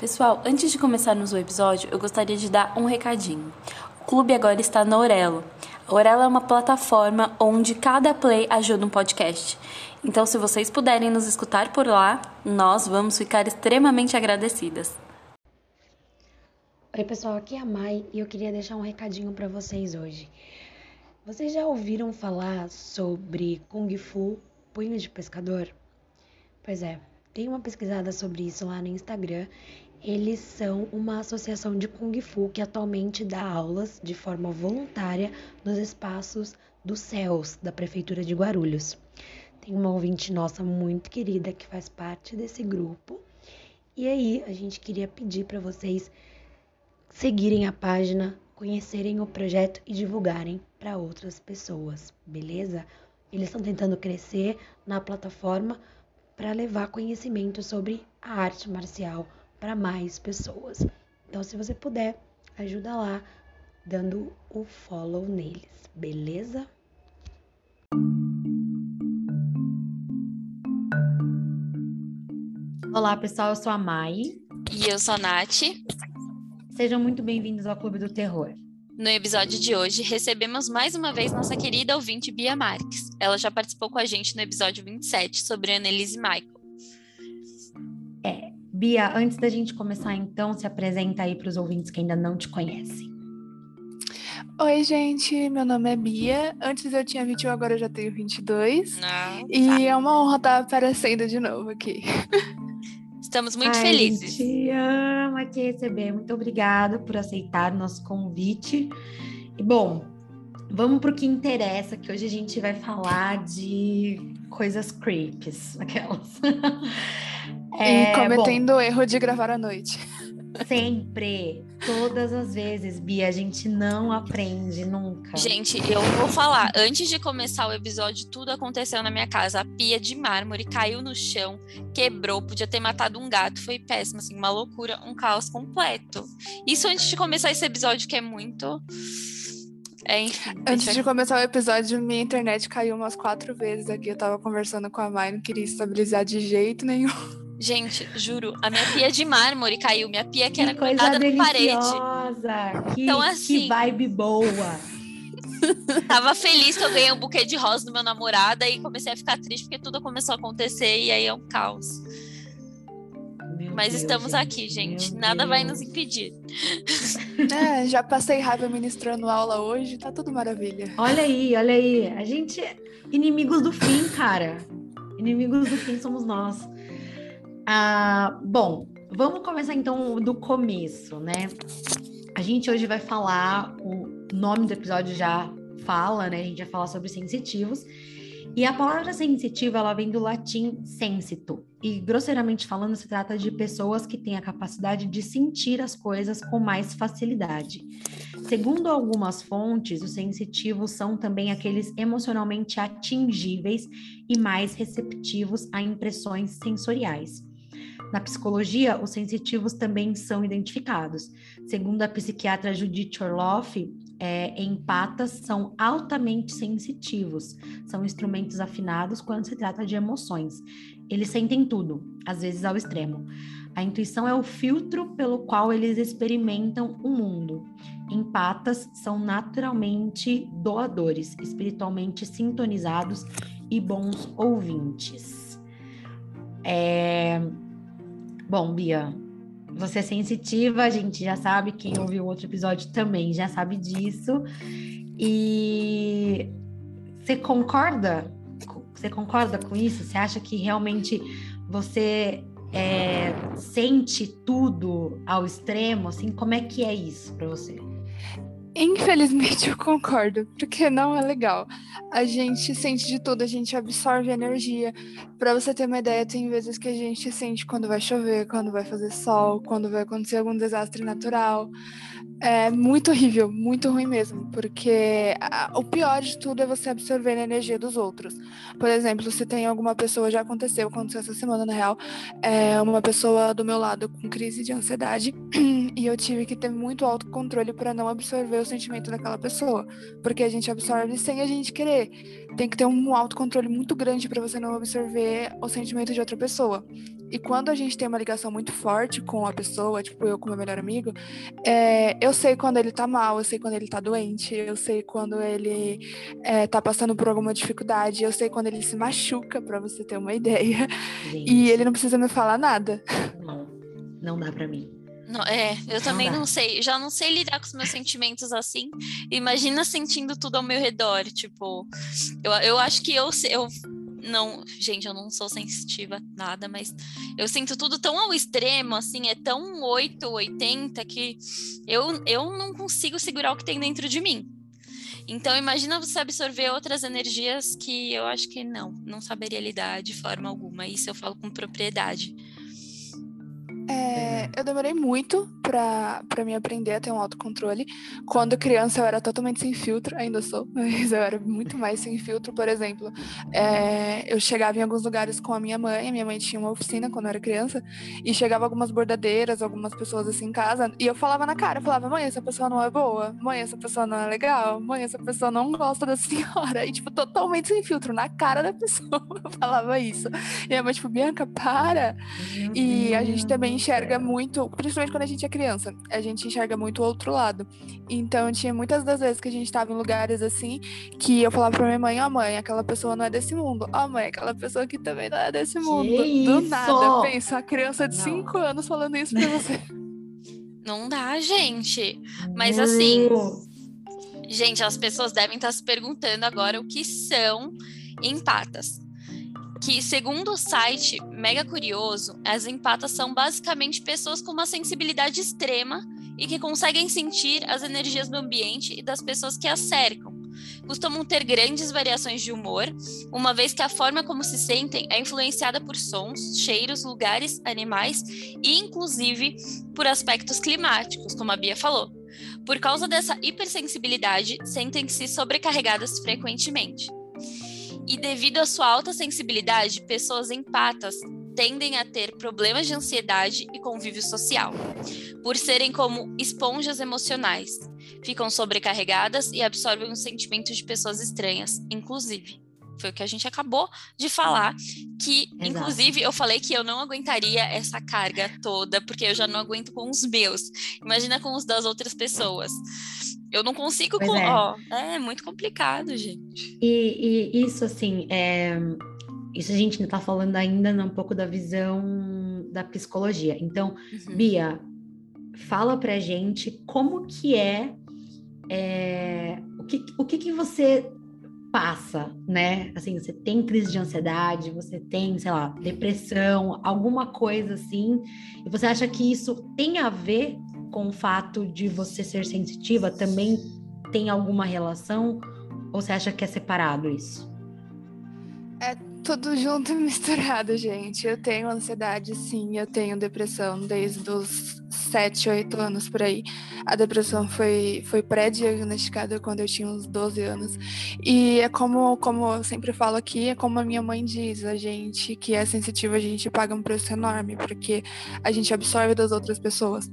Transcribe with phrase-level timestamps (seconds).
[0.00, 3.52] Pessoal, antes de começarmos o episódio, eu gostaria de dar um recadinho.
[4.00, 5.44] O clube agora está na Orelo.
[5.86, 9.58] A Orelo é uma plataforma onde cada play ajuda um podcast.
[10.02, 14.96] Então, se vocês puderem nos escutar por lá, nós vamos ficar extremamente agradecidas.
[16.96, 20.30] Oi, pessoal, aqui é a Mai e eu queria deixar um recadinho para vocês hoje.
[21.26, 24.38] Vocês já ouviram falar sobre Kung Fu
[24.72, 25.68] Punho de Pescador?
[26.64, 26.98] Pois é,
[27.34, 29.46] tem uma pesquisada sobre isso lá no Instagram.
[30.02, 35.30] Eles são uma associação de Kung Fu que atualmente dá aulas de forma voluntária
[35.62, 38.96] nos espaços dos céus da Prefeitura de Guarulhos.
[39.60, 43.20] Tem uma ouvinte nossa muito querida que faz parte desse grupo.
[43.94, 46.10] E aí, a gente queria pedir para vocês
[47.10, 52.86] seguirem a página, conhecerem o projeto e divulgarem para outras pessoas, beleza?
[53.30, 54.56] Eles estão tentando crescer
[54.86, 55.78] na plataforma
[56.34, 59.26] para levar conhecimento sobre a arte marcial
[59.60, 60.86] para mais pessoas.
[61.28, 62.18] Então, se você puder,
[62.58, 63.22] ajuda lá
[63.84, 66.66] dando o follow neles, beleza?
[72.92, 74.22] Olá, pessoal, eu sou a Mai.
[74.72, 75.62] E eu sou a Nath.
[76.74, 78.54] Sejam muito bem-vindos ao Clube do Terror.
[78.96, 83.10] No episódio de hoje, recebemos mais uma vez nossa querida ouvinte Bia Marques.
[83.18, 86.59] Ela já participou com a gente no episódio 27 sobre Annelise Michael.
[88.80, 92.34] Bia, antes da gente começar, então, se apresenta aí para os ouvintes que ainda não
[92.34, 93.12] te conhecem.
[94.58, 96.56] Oi, gente, meu nome é Bia.
[96.62, 98.98] Antes eu tinha 21, agora eu já tenho 22.
[99.02, 99.82] Ah, e tá.
[99.82, 102.02] é uma honra estar aparecendo de novo aqui.
[103.20, 104.38] Estamos muito Ai, felizes.
[104.38, 106.14] Te ama te receber.
[106.14, 108.88] Muito obrigada por aceitar o nosso convite.
[109.58, 110.06] E bom,
[110.70, 116.40] vamos para o que interessa, que hoje a gente vai falar de coisas creeps, aquelas.
[117.78, 119.98] E cometendo bom, o erro de gravar à noite.
[120.66, 125.36] Sempre, todas as vezes, Bia, a gente não aprende nunca.
[125.36, 126.72] Gente, eu vou falar.
[126.76, 129.60] Antes de começar o episódio, tudo aconteceu na minha casa.
[129.60, 131.58] A pia de mármore caiu no chão,
[131.94, 133.60] quebrou, podia ter matado um gato.
[133.60, 136.24] Foi péssimo, assim, uma loucura, um caos completo.
[136.66, 138.82] Isso antes de começar esse episódio, que é muito.
[140.04, 140.50] É, enfim.
[140.66, 144.08] Antes deixa- de começar o episódio, minha internet caiu umas quatro vezes aqui.
[144.08, 147.08] Eu tava conversando com a Mai, não queria estabilizar de jeito nenhum.
[147.60, 150.08] Gente, juro, a minha pia de mármore caiu.
[150.08, 151.66] Minha pia que era Que coisa na parede.
[151.66, 152.92] deliciosa!
[152.94, 154.80] Que, Então, que assim- vibe boa!
[156.08, 159.16] Tava feliz que eu ganhei um buquê de rosa do meu namorado e comecei a
[159.16, 161.86] ficar triste porque tudo começou a acontecer e aí é um caos.
[163.58, 165.14] Meu Mas Deus, estamos aqui, gente.
[165.14, 165.80] Nada vai Deus.
[165.80, 166.32] nos impedir.
[167.52, 170.92] É, já passei raiva ministrando aula hoje, tá tudo maravilha.
[170.98, 172.06] Olha aí, olha aí.
[172.08, 172.62] A gente.
[173.10, 174.58] Inimigos do fim, cara.
[175.18, 176.68] Inimigos do fim somos nós.
[177.72, 181.46] Ah, bom, vamos começar então do começo, né?
[182.36, 185.48] A gente hoje vai falar, o nome do episódio já
[185.84, 186.40] fala, né?
[186.40, 187.84] A gente vai falar sobre sensitivos.
[188.56, 191.64] E a palavra sensitiva, ela vem do latim sensito.
[191.80, 196.44] E, grosseiramente falando, se trata de pessoas que têm a capacidade de sentir as coisas
[196.44, 197.86] com mais facilidade.
[198.48, 203.86] Segundo algumas fontes, os sensitivos são também aqueles emocionalmente atingíveis
[204.28, 207.48] e mais receptivos a impressões sensoriais.
[208.12, 211.30] Na psicologia, os sensitivos também são identificados.
[211.66, 213.88] Segundo a psiquiatra Judith Orloff,
[214.18, 217.56] é, empatas são altamente sensitivos,
[217.86, 220.60] são instrumentos afinados quando se trata de emoções.
[221.08, 223.26] Eles sentem tudo, às vezes ao extremo.
[223.74, 227.64] A intuição é o filtro pelo qual eles experimentam o mundo.
[228.10, 233.24] Empatas são naturalmente doadores, espiritualmente sintonizados
[233.70, 235.58] e bons ouvintes.
[236.64, 237.40] É...
[238.50, 239.14] Bom, Bia,
[239.72, 244.42] você é sensitiva, a gente já sabe, quem ouviu outro episódio também já sabe disso.
[245.16, 246.50] E
[247.20, 248.28] você concorda?
[248.92, 250.02] Você concorda com isso?
[250.02, 251.22] Você acha que realmente
[251.68, 256.08] você é, sente tudo ao extremo?
[256.08, 257.78] Assim, como é que é isso para você?
[258.74, 261.66] Infelizmente eu concordo, porque não é legal.
[262.12, 264.92] A gente sente de tudo, a gente absorve energia.
[265.38, 268.70] Pra você ter uma ideia, tem vezes que a gente sente quando vai chover, quando
[268.70, 271.68] vai fazer sol, quando vai acontecer algum desastre natural.
[272.40, 277.32] É muito horrível, muito ruim mesmo, porque a- o pior de tudo é você absorver
[277.32, 278.34] a energia dos outros.
[278.78, 281.98] Por exemplo, se tem alguma pessoa, já aconteceu, aconteceu essa semana na real,
[282.42, 285.34] é uma pessoa do meu lado com crise de ansiedade
[285.96, 289.86] e eu tive que ter muito autocontrole para não absorver o sentimento daquela pessoa,
[290.22, 292.10] porque a gente absorve sem a gente querer.
[292.56, 296.36] Tem que ter um autocontrole muito grande para você não absorver o sentimento de outra
[296.36, 296.84] pessoa.
[297.30, 300.48] E quando a gente tem uma ligação muito forte com a pessoa, tipo eu com
[300.48, 301.12] meu melhor amigo,
[301.64, 305.00] é, eu sei quando ele tá mal, eu sei quando ele tá doente, eu sei
[305.02, 306.00] quando ele
[306.42, 310.16] é, tá passando por alguma dificuldade, eu sei quando ele se machuca, para você ter
[310.16, 310.88] uma ideia.
[311.30, 311.52] Gente.
[311.52, 313.00] E ele não precisa me falar nada.
[313.40, 313.68] Não,
[314.20, 314.99] não dá para mim.
[315.30, 316.82] Não, é, eu também não, não, sei.
[316.82, 318.90] Já não sei lidar com os meus sentimentos assim.
[319.30, 321.24] Imagina sentindo tudo ao meu redor.
[321.24, 321.86] Tipo,
[322.42, 323.68] eu, eu acho que eu, eu
[324.24, 324.64] não.
[324.66, 326.92] Gente, eu não sou sensitiva nada, mas
[327.38, 331.38] eu sinto tudo tão ao extremo, assim, é tão 8, 80 que
[331.86, 334.48] eu, eu não consigo segurar o que tem dentro de mim.
[335.28, 340.12] Então, imagina você absorver outras energias que eu acho que não, não saberia lidar de
[340.12, 340.88] forma alguma.
[340.88, 342.34] Isso eu falo com propriedade.
[343.90, 347.84] É, eu demorei muito pra, pra me aprender a ter um autocontrole.
[348.24, 352.16] Quando criança eu era totalmente sem filtro, ainda sou, mas eu era muito mais sem
[352.18, 352.52] filtro.
[352.52, 353.12] Por exemplo,
[353.52, 356.70] é, eu chegava em alguns lugares com a minha mãe, a minha mãe tinha uma
[356.70, 357.82] oficina quando eu era criança,
[358.24, 361.82] e chegava algumas bordadeiras, algumas pessoas assim em casa, e eu falava na cara, eu
[361.82, 365.18] falava, mãe, essa pessoa não é boa, mãe, essa pessoa não é legal, mãe, essa
[365.18, 366.86] pessoa não gosta da senhora.
[366.86, 370.28] E, tipo, totalmente sem filtro, na cara da pessoa, eu falava isso.
[370.68, 372.16] E a mãe, tipo, Bianca, para!
[372.74, 376.76] E a gente também enxerga muito, principalmente quando a gente é criança, a gente enxerga
[376.76, 377.66] muito o outro lado.
[378.08, 380.78] Então, tinha muitas das vezes que a gente estava em lugares assim,
[381.18, 383.88] que eu falava pra minha mãe, ó oh, mãe, aquela pessoa não é desse mundo.
[383.92, 386.08] Ó oh, mãe, aquela pessoa aqui também não é desse mundo.
[386.08, 386.68] Que Do isso?
[386.68, 389.80] nada, pensa, a criança de 5 anos falando isso pra você.
[390.86, 392.18] Não dá, gente.
[392.56, 393.28] Mas assim,
[394.48, 397.70] gente, as pessoas devem estar se perguntando agora o que são
[398.22, 398.98] empatas
[399.80, 406.06] que, segundo o site Mega Curioso, as empatas são basicamente pessoas com uma sensibilidade extrema
[406.36, 410.38] e que conseguem sentir as energias do ambiente e das pessoas que as cercam.
[410.86, 412.84] Costumam ter grandes variações de humor,
[413.32, 418.22] uma vez que a forma como se sentem é influenciada por sons, cheiros, lugares, animais
[418.62, 419.56] e, inclusive,
[419.94, 422.10] por aspectos climáticos, como a Bia falou.
[422.66, 427.08] Por causa dessa hipersensibilidade, sentem-se sobrecarregadas frequentemente.
[428.10, 431.14] E devido à sua alta sensibilidade, pessoas empatas
[431.54, 434.72] tendem a ter problemas de ansiedade e convívio social,
[435.44, 437.70] por serem como esponjas emocionais.
[438.24, 442.60] Ficam sobrecarregadas e absorvem os sentimentos de pessoas estranhas, inclusive.
[443.00, 443.88] Foi o que a gente acabou
[444.18, 444.74] de falar,
[445.20, 445.66] que Exato.
[445.66, 449.92] inclusive eu falei que eu não aguentaria essa carga toda, porque eu já não aguento
[449.92, 450.62] com os meus.
[451.02, 452.70] Imagina com os das outras pessoas.
[453.52, 454.18] Eu não consigo.
[454.18, 454.36] Com...
[454.36, 454.48] É.
[454.48, 456.78] Ó, é muito complicado, gente.
[456.80, 458.78] E, e isso, assim, é...
[459.54, 462.02] isso a gente está falando ainda um pouco da visão
[462.72, 463.56] da psicologia.
[463.60, 464.36] Então, uhum.
[464.36, 464.80] Bia,
[465.68, 467.92] fala pra gente como que é,
[468.68, 469.58] é...
[469.78, 471.10] o, que, o que, que você
[471.70, 472.92] passa, né?
[472.96, 478.20] Assim, você tem crise de ansiedade, você tem, sei lá, depressão, alguma coisa assim,
[478.64, 480.58] e você acha que isso tem a ver
[480.90, 483.58] com o fato de você ser sensitiva também
[484.10, 485.40] tem alguma relação?
[485.92, 487.50] Ou você acha que é separado isso?
[488.80, 491.26] É tudo junto e misturado, gente.
[491.26, 496.42] Eu tenho ansiedade, sim, eu tenho depressão desde os 7, 8 anos por aí.
[496.84, 500.78] A depressão foi, foi pré-diagnosticada quando eu tinha uns 12 anos.
[501.22, 504.76] E é como, como eu sempre falo aqui, é como a minha mãe diz, a
[504.76, 508.02] gente que é sensitivo, a gente paga um preço enorme, porque
[508.42, 510.10] a gente absorve das outras pessoas.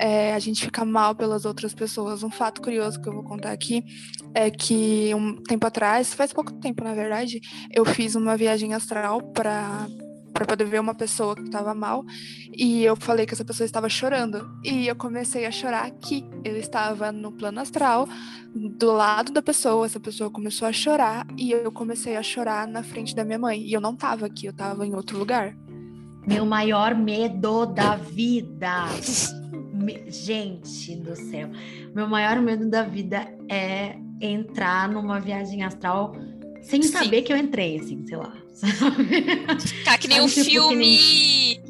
[0.00, 2.22] É, a gente fica mal pelas outras pessoas.
[2.22, 3.84] Um fato curioso que eu vou contar aqui
[4.32, 7.40] é que um tempo atrás, faz pouco tempo na verdade,
[7.70, 9.86] eu fiz uma viagem astral para
[10.34, 12.04] para poder ver uma pessoa que estava mal
[12.52, 16.24] e eu falei que essa pessoa estava chorando e eu comecei a chorar aqui.
[16.44, 18.08] Eu estava no plano astral,
[18.52, 22.82] do lado da pessoa, essa pessoa começou a chorar e eu comecei a chorar na
[22.82, 25.56] frente da minha mãe e eu não estava aqui, eu estava em outro lugar.
[26.26, 28.86] Meu maior medo da vida.
[30.08, 31.50] Gente do céu,
[31.94, 36.16] meu maior medo da vida é entrar numa viagem astral
[36.62, 36.88] sem Sim.
[36.88, 38.43] saber que eu entrei, assim, sei lá.
[39.60, 41.60] Ficar que nem um tipo, filme.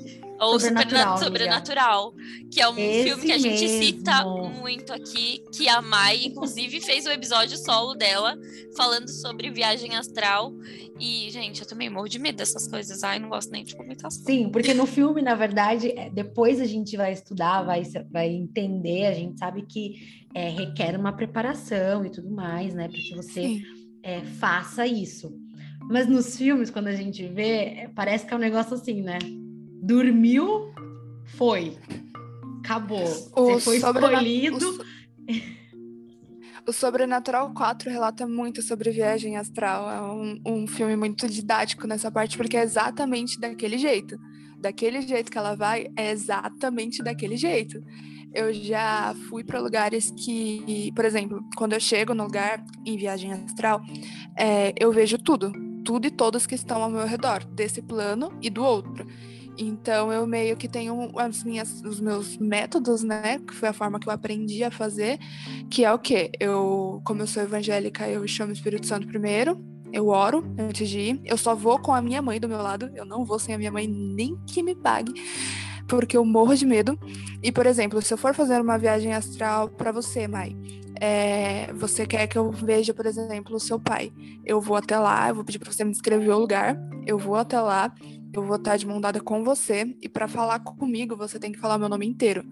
[0.40, 2.14] Ou Sobrenatural, Sobrenatural
[2.54, 3.82] que é um Esse filme que a gente mesmo.
[3.82, 8.38] cita muito aqui, que a Mai, inclusive, fez o um episódio solo dela,
[8.76, 10.52] falando sobre viagem astral.
[11.00, 13.02] E, gente, eu também morro de medo dessas coisas.
[13.02, 14.08] Ai, não gosto nem de comentar.
[14.12, 19.06] Sim, porque no filme, na verdade, é, depois a gente vai estudar, vai, vai entender,
[19.06, 22.88] a gente sabe que é, requer uma preparação e tudo mais, né?
[22.88, 23.62] Para que você
[24.00, 25.34] é, faça isso.
[25.88, 29.18] Mas nos filmes, quando a gente vê, parece que é um negócio assim, né?
[29.82, 30.72] Dormiu,
[31.24, 31.76] foi.
[32.64, 33.04] acabou.
[33.36, 34.56] O Você foi escolhido.
[34.56, 34.84] o so-
[36.66, 39.90] O Sobrenatural 4 relata muito sobre viagem astral.
[39.90, 44.16] É um, um filme muito didático nessa parte, porque é exatamente daquele jeito.
[44.58, 47.82] Daquele jeito que ela vai, é exatamente daquele jeito.
[48.32, 53.30] Eu já fui para lugares que, por exemplo, quando eu chego no lugar em viagem
[53.34, 53.82] astral,
[54.36, 55.52] é, eu vejo tudo,
[55.84, 59.06] tudo e todos que estão ao meu redor, desse plano e do outro.
[59.56, 63.38] Então eu meio que tenho as minhas, os meus métodos, né?
[63.38, 65.18] Que foi a forma que eu aprendi a fazer,
[65.70, 66.30] que é o quê?
[66.40, 69.62] Eu, como eu sou evangélica, eu chamo o Espírito Santo primeiro,
[69.92, 71.20] eu oro antes de ir.
[71.24, 73.58] Eu só vou com a minha mãe do meu lado, eu não vou sem a
[73.58, 75.12] minha mãe, nem que me pague,
[75.86, 76.98] porque eu morro de medo.
[77.40, 80.56] E, por exemplo, se eu for fazer uma viagem astral para você, Mai,
[81.00, 84.12] é, você quer que eu veja, por exemplo, o seu pai.
[84.44, 87.36] Eu vou até lá, eu vou pedir para você me descrever o lugar, eu vou
[87.36, 87.92] até lá,
[88.34, 91.58] eu vou estar de mão dada com você, e para falar comigo, você tem que
[91.58, 92.44] falar meu nome inteiro.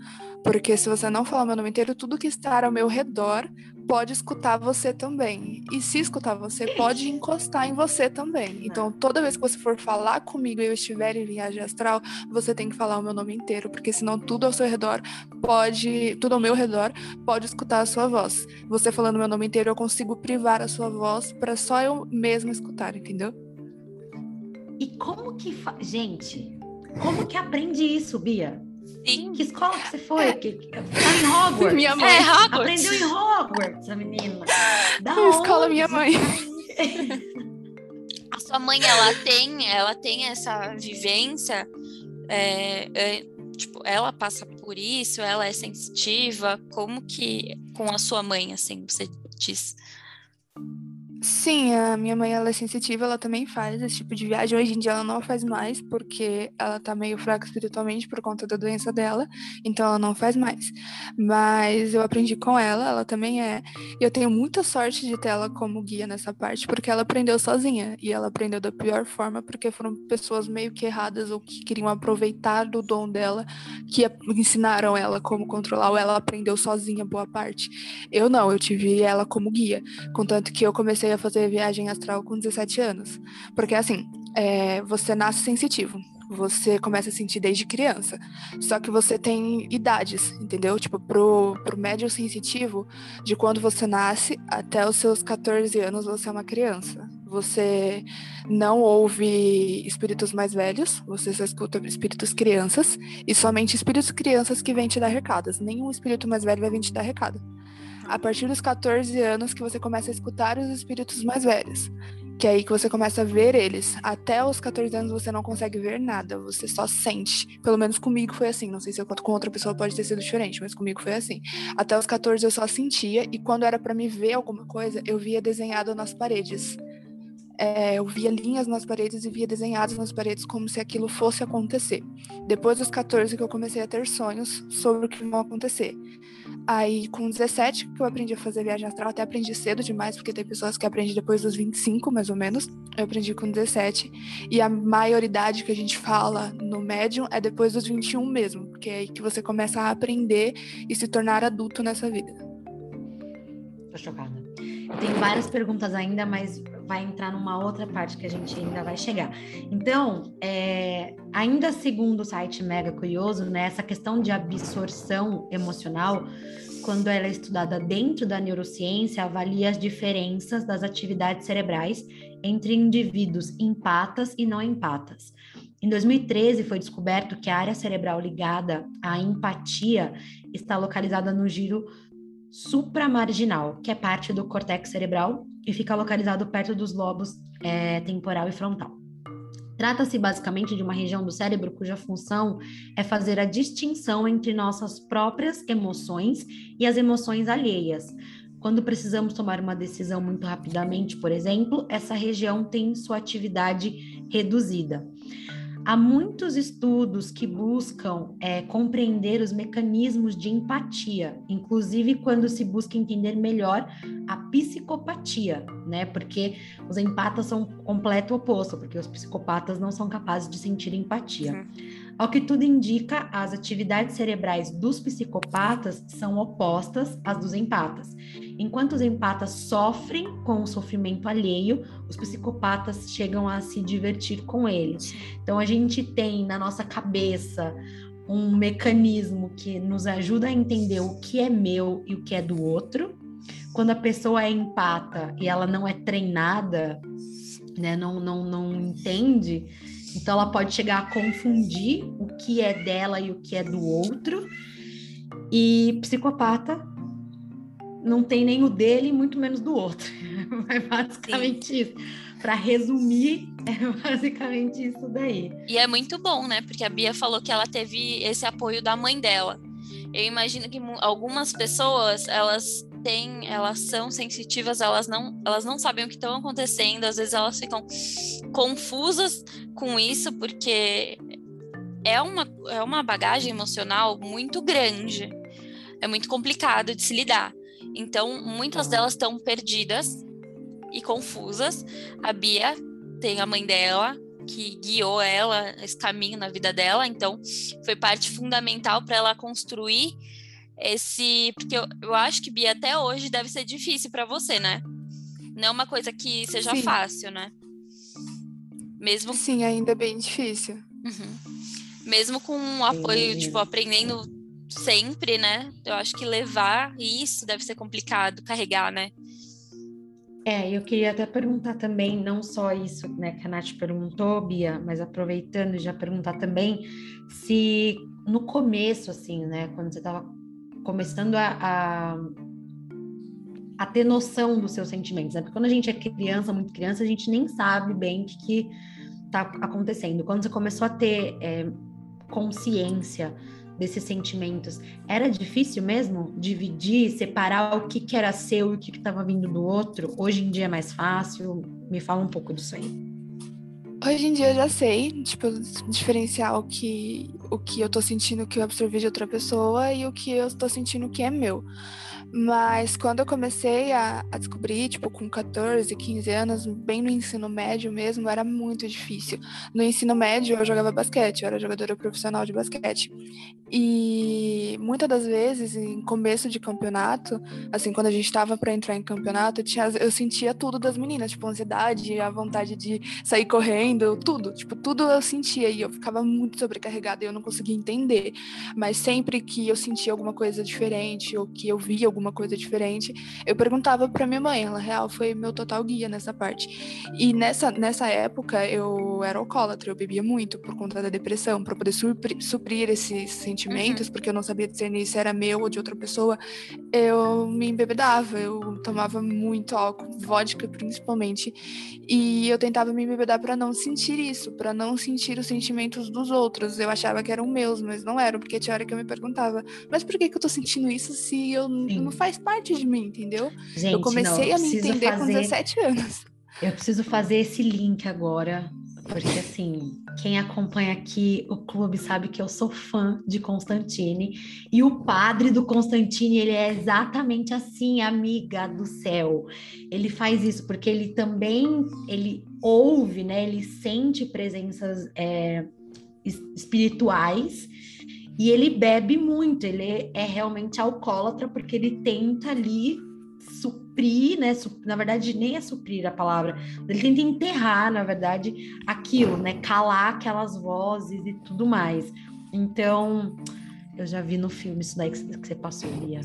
[0.43, 3.49] Porque se você não falar meu nome inteiro, tudo que está ao meu redor
[3.87, 5.65] pode escutar você também.
[5.73, 8.61] E se escutar você, pode encostar em você também.
[8.65, 12.55] Então, toda vez que você for falar comigo e eu estiver em viagem astral, você
[12.55, 15.01] tem que falar o meu nome inteiro, porque senão tudo ao seu redor
[15.41, 16.93] pode, tudo ao meu redor
[17.25, 18.47] pode escutar a sua voz.
[18.69, 22.51] Você falando meu nome inteiro, eu consigo privar a sua voz para só eu mesma
[22.51, 23.42] escutar, entendeu?
[24.83, 25.53] E como que.
[25.53, 25.77] Fa...
[25.81, 26.59] Gente,
[27.01, 28.61] como que aprende isso, Bia?
[29.07, 29.33] Sim.
[29.33, 30.33] Que escola que você foi?
[30.35, 30.53] Que...
[30.55, 31.75] que- Tá em Hogwarts?
[31.77, 32.11] Minha mãe.
[32.11, 32.53] É, Hogwarts.
[32.53, 34.45] Aprendeu em Hogwarts, a menina.
[35.01, 36.13] Da Na escola, minha mãe.
[38.31, 41.67] A sua mãe, ela tem, ela tem essa vivência,
[42.29, 48.23] é, é, tipo, ela passa por isso, ela é sensitiva, como que com a sua
[48.23, 49.07] mãe, assim, você
[49.39, 49.77] diz?
[51.25, 54.59] Sim, a minha mãe ela é sensitiva, ela também faz esse tipo de viagem.
[54.59, 58.45] Hoje em dia ela não faz mais, porque ela tá meio fraca espiritualmente por conta
[58.45, 59.29] da doença dela,
[59.65, 60.73] então ela não faz mais.
[61.17, 63.63] Mas eu aprendi com ela, ela também é.
[64.01, 67.97] Eu tenho muita sorte de ter ela como guia nessa parte, porque ela aprendeu sozinha.
[68.03, 71.87] E ela aprendeu da pior forma, porque foram pessoas meio que erradas ou que queriam
[71.87, 73.47] aproveitar do dom dela,
[73.89, 74.05] que
[74.37, 77.71] ensinaram ela como controlar, ou ela aprendeu sozinha boa parte.
[78.11, 79.81] Eu não, eu tive ela como guia.
[80.13, 83.21] Contanto que eu comecei a fazer viagem astral com 17 anos.
[83.55, 86.01] Porque assim, é, você nasce sensitivo.
[86.31, 88.19] Você começa a sentir desde criança.
[88.59, 90.79] Só que você tem idades, entendeu?
[90.81, 92.87] Tipo, pro, pro médio sensitivo,
[93.23, 97.07] de quando você nasce até os seus 14 anos, você é uma criança.
[97.27, 98.03] Você
[98.49, 104.73] não ouve espíritos mais velhos, você só escuta espíritos crianças, e somente espíritos crianças que
[104.73, 105.59] vêm te dar recados.
[105.61, 107.41] Nenhum espírito mais velho vai vir te dar recado
[108.13, 111.91] a partir dos 14 anos que você começa a escutar os espíritos mais velhos.
[112.39, 113.97] Que é aí que você começa a ver eles.
[114.03, 117.59] Até os 14 anos você não consegue ver nada, você só sente.
[117.61, 118.71] Pelo menos comigo foi assim.
[118.71, 121.41] Não sei se com outra pessoa pode ter sido diferente, mas comigo foi assim.
[121.75, 125.19] Até os 14 eu só sentia, e quando era para me ver alguma coisa, eu
[125.19, 126.77] via desenhado nas paredes.
[127.57, 131.43] É, eu via linhas nas paredes e via desenhados nas paredes como se aquilo fosse
[131.43, 132.03] acontecer.
[132.47, 135.97] Depois dos 14 que eu comecei a ter sonhos sobre o que vão acontecer.
[136.67, 140.33] Aí, com 17, que eu aprendi a fazer viagem astral, até aprendi cedo demais, porque
[140.33, 142.69] tem pessoas que aprendem depois dos 25, mais ou menos.
[142.97, 144.49] Eu aprendi com 17.
[144.51, 148.91] E a maioridade que a gente fala no médium é depois dos 21 mesmo, porque
[148.91, 150.55] é aí que você começa a aprender
[150.89, 152.33] e se tornar adulto nessa vida.
[153.91, 154.42] Tô chocada.
[155.01, 158.97] Tem várias perguntas ainda, mas vai entrar numa outra parte que a gente ainda vai
[158.97, 159.31] chegar.
[159.71, 166.25] Então, é, ainda segundo o site Mega Curioso, né, essa questão de absorção emocional,
[166.83, 172.05] quando ela é estudada dentro da neurociência, avalia as diferenças das atividades cerebrais
[172.43, 175.33] entre indivíduos empatas e não empatas.
[175.81, 180.13] Em 2013, foi descoberto que a área cerebral ligada à empatia
[180.53, 181.87] está localizada no giro
[182.53, 188.47] supramarginal, que é parte do córtex cerebral e fica localizado perto dos lobos é, temporal
[188.47, 188.93] e frontal.
[189.79, 192.59] Trata-se basicamente de uma região do cérebro cuja função
[192.97, 196.47] é fazer a distinção entre nossas próprias emoções
[196.79, 198.15] e as emoções alheias.
[198.61, 205.05] Quando precisamos tomar uma decisão muito rapidamente, por exemplo, essa região tem sua atividade reduzida.
[205.85, 212.97] Há muitos estudos que buscam é, compreender os mecanismos de empatia, inclusive quando se busca
[212.97, 213.89] entender melhor
[214.29, 216.05] a psicopatia, né?
[216.05, 216.57] Porque
[216.89, 221.67] os empatas são o completo oposto, porque os psicopatas não são capazes de sentir empatia.
[222.19, 228.15] Ao que tudo indica, as atividades cerebrais dos psicopatas são opostas às dos empatas.
[228.59, 234.69] Enquanto os empatas sofrem com o sofrimento alheio, os psicopatas chegam a se divertir com
[234.69, 234.99] ele.
[235.43, 237.75] Então a gente tem na nossa cabeça
[238.29, 242.43] um mecanismo que nos ajuda a entender o que é meu e o que é
[242.43, 243.15] do outro.
[243.73, 247.01] Quando a pessoa é empata e ela não é treinada,
[247.77, 249.67] né, não, não, não entende,
[250.15, 253.81] então ela pode chegar a confundir o que é dela e o que é do
[253.81, 254.49] outro.
[255.51, 256.81] E psicopata
[258.05, 260.11] não tem nem o dele, muito menos do outro.
[260.69, 261.81] É basicamente Sim.
[261.81, 261.95] isso.
[262.41, 265.51] Para resumir, é basicamente isso daí.
[265.69, 266.61] E é muito bom, né?
[266.63, 269.61] Porque a Bia falou que ela teve esse apoio da mãe dela.
[270.13, 276.05] Eu imagino que algumas pessoas, elas têm, elas são sensitivas, elas não, elas não sabem
[276.05, 277.87] o que estão acontecendo, às vezes elas ficam
[278.53, 279.45] confusas
[279.75, 281.19] com isso, porque
[282.05, 285.31] é uma, é uma bagagem emocional muito grande.
[286.01, 287.55] É muito complicado de se lidar.
[287.95, 290.25] Então, muitas delas estão perdidas
[290.93, 291.85] e confusas.
[292.23, 292.75] A Bia
[293.21, 294.17] tem a mãe dela,
[294.47, 297.41] que guiou ela esse caminho na vida dela, então
[297.85, 300.15] foi parte fundamental para ela construir
[300.85, 301.53] esse.
[301.55, 304.83] Porque eu, eu acho que, Bia, até hoje deve ser difícil para você, né?
[305.55, 306.83] Não é uma coisa que seja Sim.
[306.83, 307.51] fácil, né?
[308.99, 309.35] Mesmo.
[309.35, 310.77] Sim, ainda é bem difícil.
[310.77, 311.39] Uhum.
[312.05, 314.23] Mesmo com um apoio, tipo, aprendendo
[314.69, 315.73] sempre, né?
[315.85, 319.11] Eu acho que levar isso deve ser complicado, carregar, né?
[320.45, 324.81] É, eu queria até perguntar também, não só isso né, que a Nath perguntou, Bia,
[324.81, 326.85] mas aproveitando já perguntar também
[327.29, 327.97] se
[328.27, 330.25] no começo, assim, né, quando você estava
[330.83, 332.17] começando a, a,
[333.79, 335.41] a, ter noção dos seus sentimentos, né?
[335.41, 338.39] Porque quando a gente é criança, muito criança, a gente nem sabe bem o que,
[338.39, 338.71] que
[339.31, 340.25] tá acontecendo.
[340.25, 341.71] Quando você começou a ter é,
[342.31, 343.35] consciência
[343.79, 348.91] desses sentimentos, era difícil mesmo dividir, separar o que, que era seu e o que
[348.97, 350.15] estava vindo do outro?
[350.17, 351.63] Hoje em dia é mais fácil?
[351.91, 353.12] Me fala um pouco disso aí.
[354.05, 355.49] Hoje em dia eu já sei, tipo,
[355.89, 360.05] diferenciar o que, o que eu tô sentindo que eu absorvi de outra pessoa e
[360.05, 361.65] o que eu tô sentindo que é meu.
[362.33, 367.47] Mas quando eu comecei a, a, descobrir, tipo, com 14, 15 anos, bem no ensino
[367.47, 369.39] médio mesmo, era muito difícil.
[369.75, 373.13] No ensino médio eu jogava basquete, eu era jogadora profissional de basquete.
[373.71, 377.41] E muitas das vezes, em começo de campeonato,
[377.73, 380.97] assim, quando a gente estava para entrar em campeonato, eu, tinha, eu sentia tudo das
[380.97, 385.91] meninas, tipo, ansiedade, a vontade de sair correndo, tudo, tipo, tudo eu sentia e eu
[385.91, 388.33] ficava muito sobrecarregada e eu não conseguia entender.
[388.77, 392.57] Mas sempre que eu sentia alguma coisa diferente ou que eu via alguma alguma coisa
[392.57, 393.13] diferente,
[393.45, 397.03] eu perguntava para minha mãe, ela real foi meu total guia nessa parte.
[397.19, 401.75] E nessa, nessa época eu era alcoólatra, eu bebia muito por conta da depressão, para
[401.75, 404.13] poder suprir, suprir esses sentimentos, uhum.
[404.13, 406.39] porque eu não sabia discernir se era meu ou de outra pessoa.
[406.93, 411.53] Eu me embebedava, eu tomava muito álcool, vodka principalmente,
[412.09, 416.31] e eu tentava me embebedar para não sentir isso, para não sentir os sentimentos dos
[416.31, 416.79] outros.
[416.79, 419.65] Eu achava que eram meus, mas não eram, porque tinha hora que eu me perguntava,
[419.91, 423.07] mas por que, que eu tô sentindo isso se eu não faz parte de mim,
[423.07, 423.51] entendeu?
[423.75, 425.19] Gente, eu comecei não, a me entender fazer...
[425.19, 426.25] com 17 anos.
[426.61, 428.71] Eu preciso fazer esse link agora,
[429.09, 434.39] porque assim, quem acompanha aqui o clube sabe que eu sou fã de Constantine
[434.71, 439.47] e o padre do Constantine, ele é exatamente assim, amiga do céu.
[439.91, 443.49] Ele faz isso porque ele também ele ouve, né?
[443.49, 445.67] Ele sente presenças é,
[446.25, 447.69] espirituais
[448.39, 452.99] e ele bebe muito, ele é realmente alcoólatra porque ele tenta ali
[453.61, 454.53] suprir, né?
[454.85, 456.57] Na verdade, nem é suprir a palavra,
[456.89, 458.55] ele tenta enterrar, na verdade,
[458.87, 459.55] aquilo, né?
[459.55, 462.13] Calar aquelas vozes e tudo mais.
[462.53, 463.37] Então,
[463.97, 466.21] eu já vi no filme isso daí que você passou, Lia.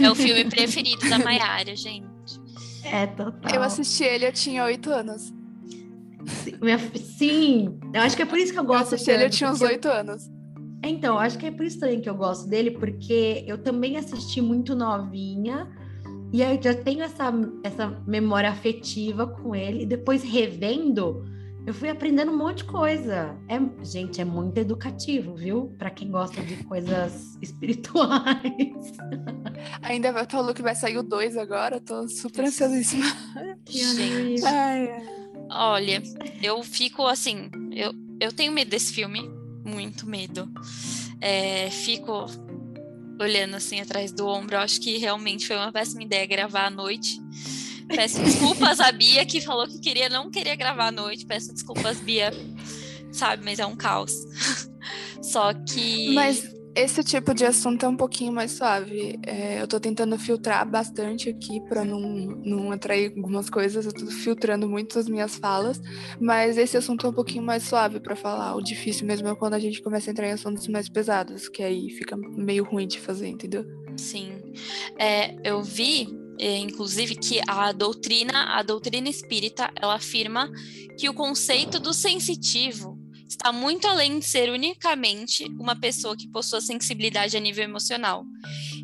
[0.00, 2.08] É o filme preferido da Maiara, gente.
[2.84, 3.54] É, total.
[3.54, 5.32] Eu assisti ele, eu tinha oito anos.
[6.26, 6.78] Sim, minha...
[6.78, 8.92] Sim, eu acho que é por isso que eu gosto.
[8.92, 10.30] Eu assisti ele, eu tinha uns oito anos.
[10.82, 14.40] Então, acho que é por isso também que eu gosto dele, porque eu também assisti
[14.40, 15.68] muito novinha,
[16.32, 17.32] e aí já tenho essa,
[17.64, 21.24] essa memória afetiva com ele, e depois revendo,
[21.66, 23.36] eu fui aprendendo um monte de coisa.
[23.48, 25.74] É, gente, é muito educativo, viu?
[25.76, 28.92] Para quem gosta de coisas espirituais.
[29.82, 33.04] Ainda falou que vai sair o 2 agora, tô super ansiosíssima.
[33.68, 34.44] Gente.
[34.44, 35.18] Ai,
[35.50, 36.02] Olha,
[36.42, 39.28] eu fico assim, eu, eu tenho medo desse filme,
[39.68, 40.50] muito medo.
[41.20, 42.26] É, fico
[43.20, 44.56] olhando assim atrás do ombro.
[44.56, 47.20] Eu acho que realmente foi uma péssima ideia gravar à noite.
[47.88, 51.26] Peço desculpas a Bia que falou que queria, não queria gravar à noite.
[51.26, 52.32] Peço desculpas, Bia.
[53.12, 54.12] Sabe, mas é um caos.
[55.22, 56.12] Só que.
[56.14, 59.18] Mas Esse tipo de assunto é um pouquinho mais suave.
[59.26, 63.84] É, eu tô tentando filtrar bastante aqui para não, não atrair algumas coisas.
[63.84, 65.80] Eu tô filtrando muito as minhas falas,
[66.20, 68.54] mas esse assunto é um pouquinho mais suave para falar.
[68.54, 71.64] O difícil mesmo é quando a gente começa a entrar em assuntos mais pesados, que
[71.64, 73.66] aí fica meio ruim de fazer, entendeu?
[73.96, 74.40] Sim.
[74.96, 80.48] É, eu vi é, inclusive que a doutrina, a doutrina espírita, ela afirma
[80.96, 82.97] que o conceito do sensitivo
[83.28, 88.24] está muito além de ser unicamente uma pessoa que possua sensibilidade a nível emocional.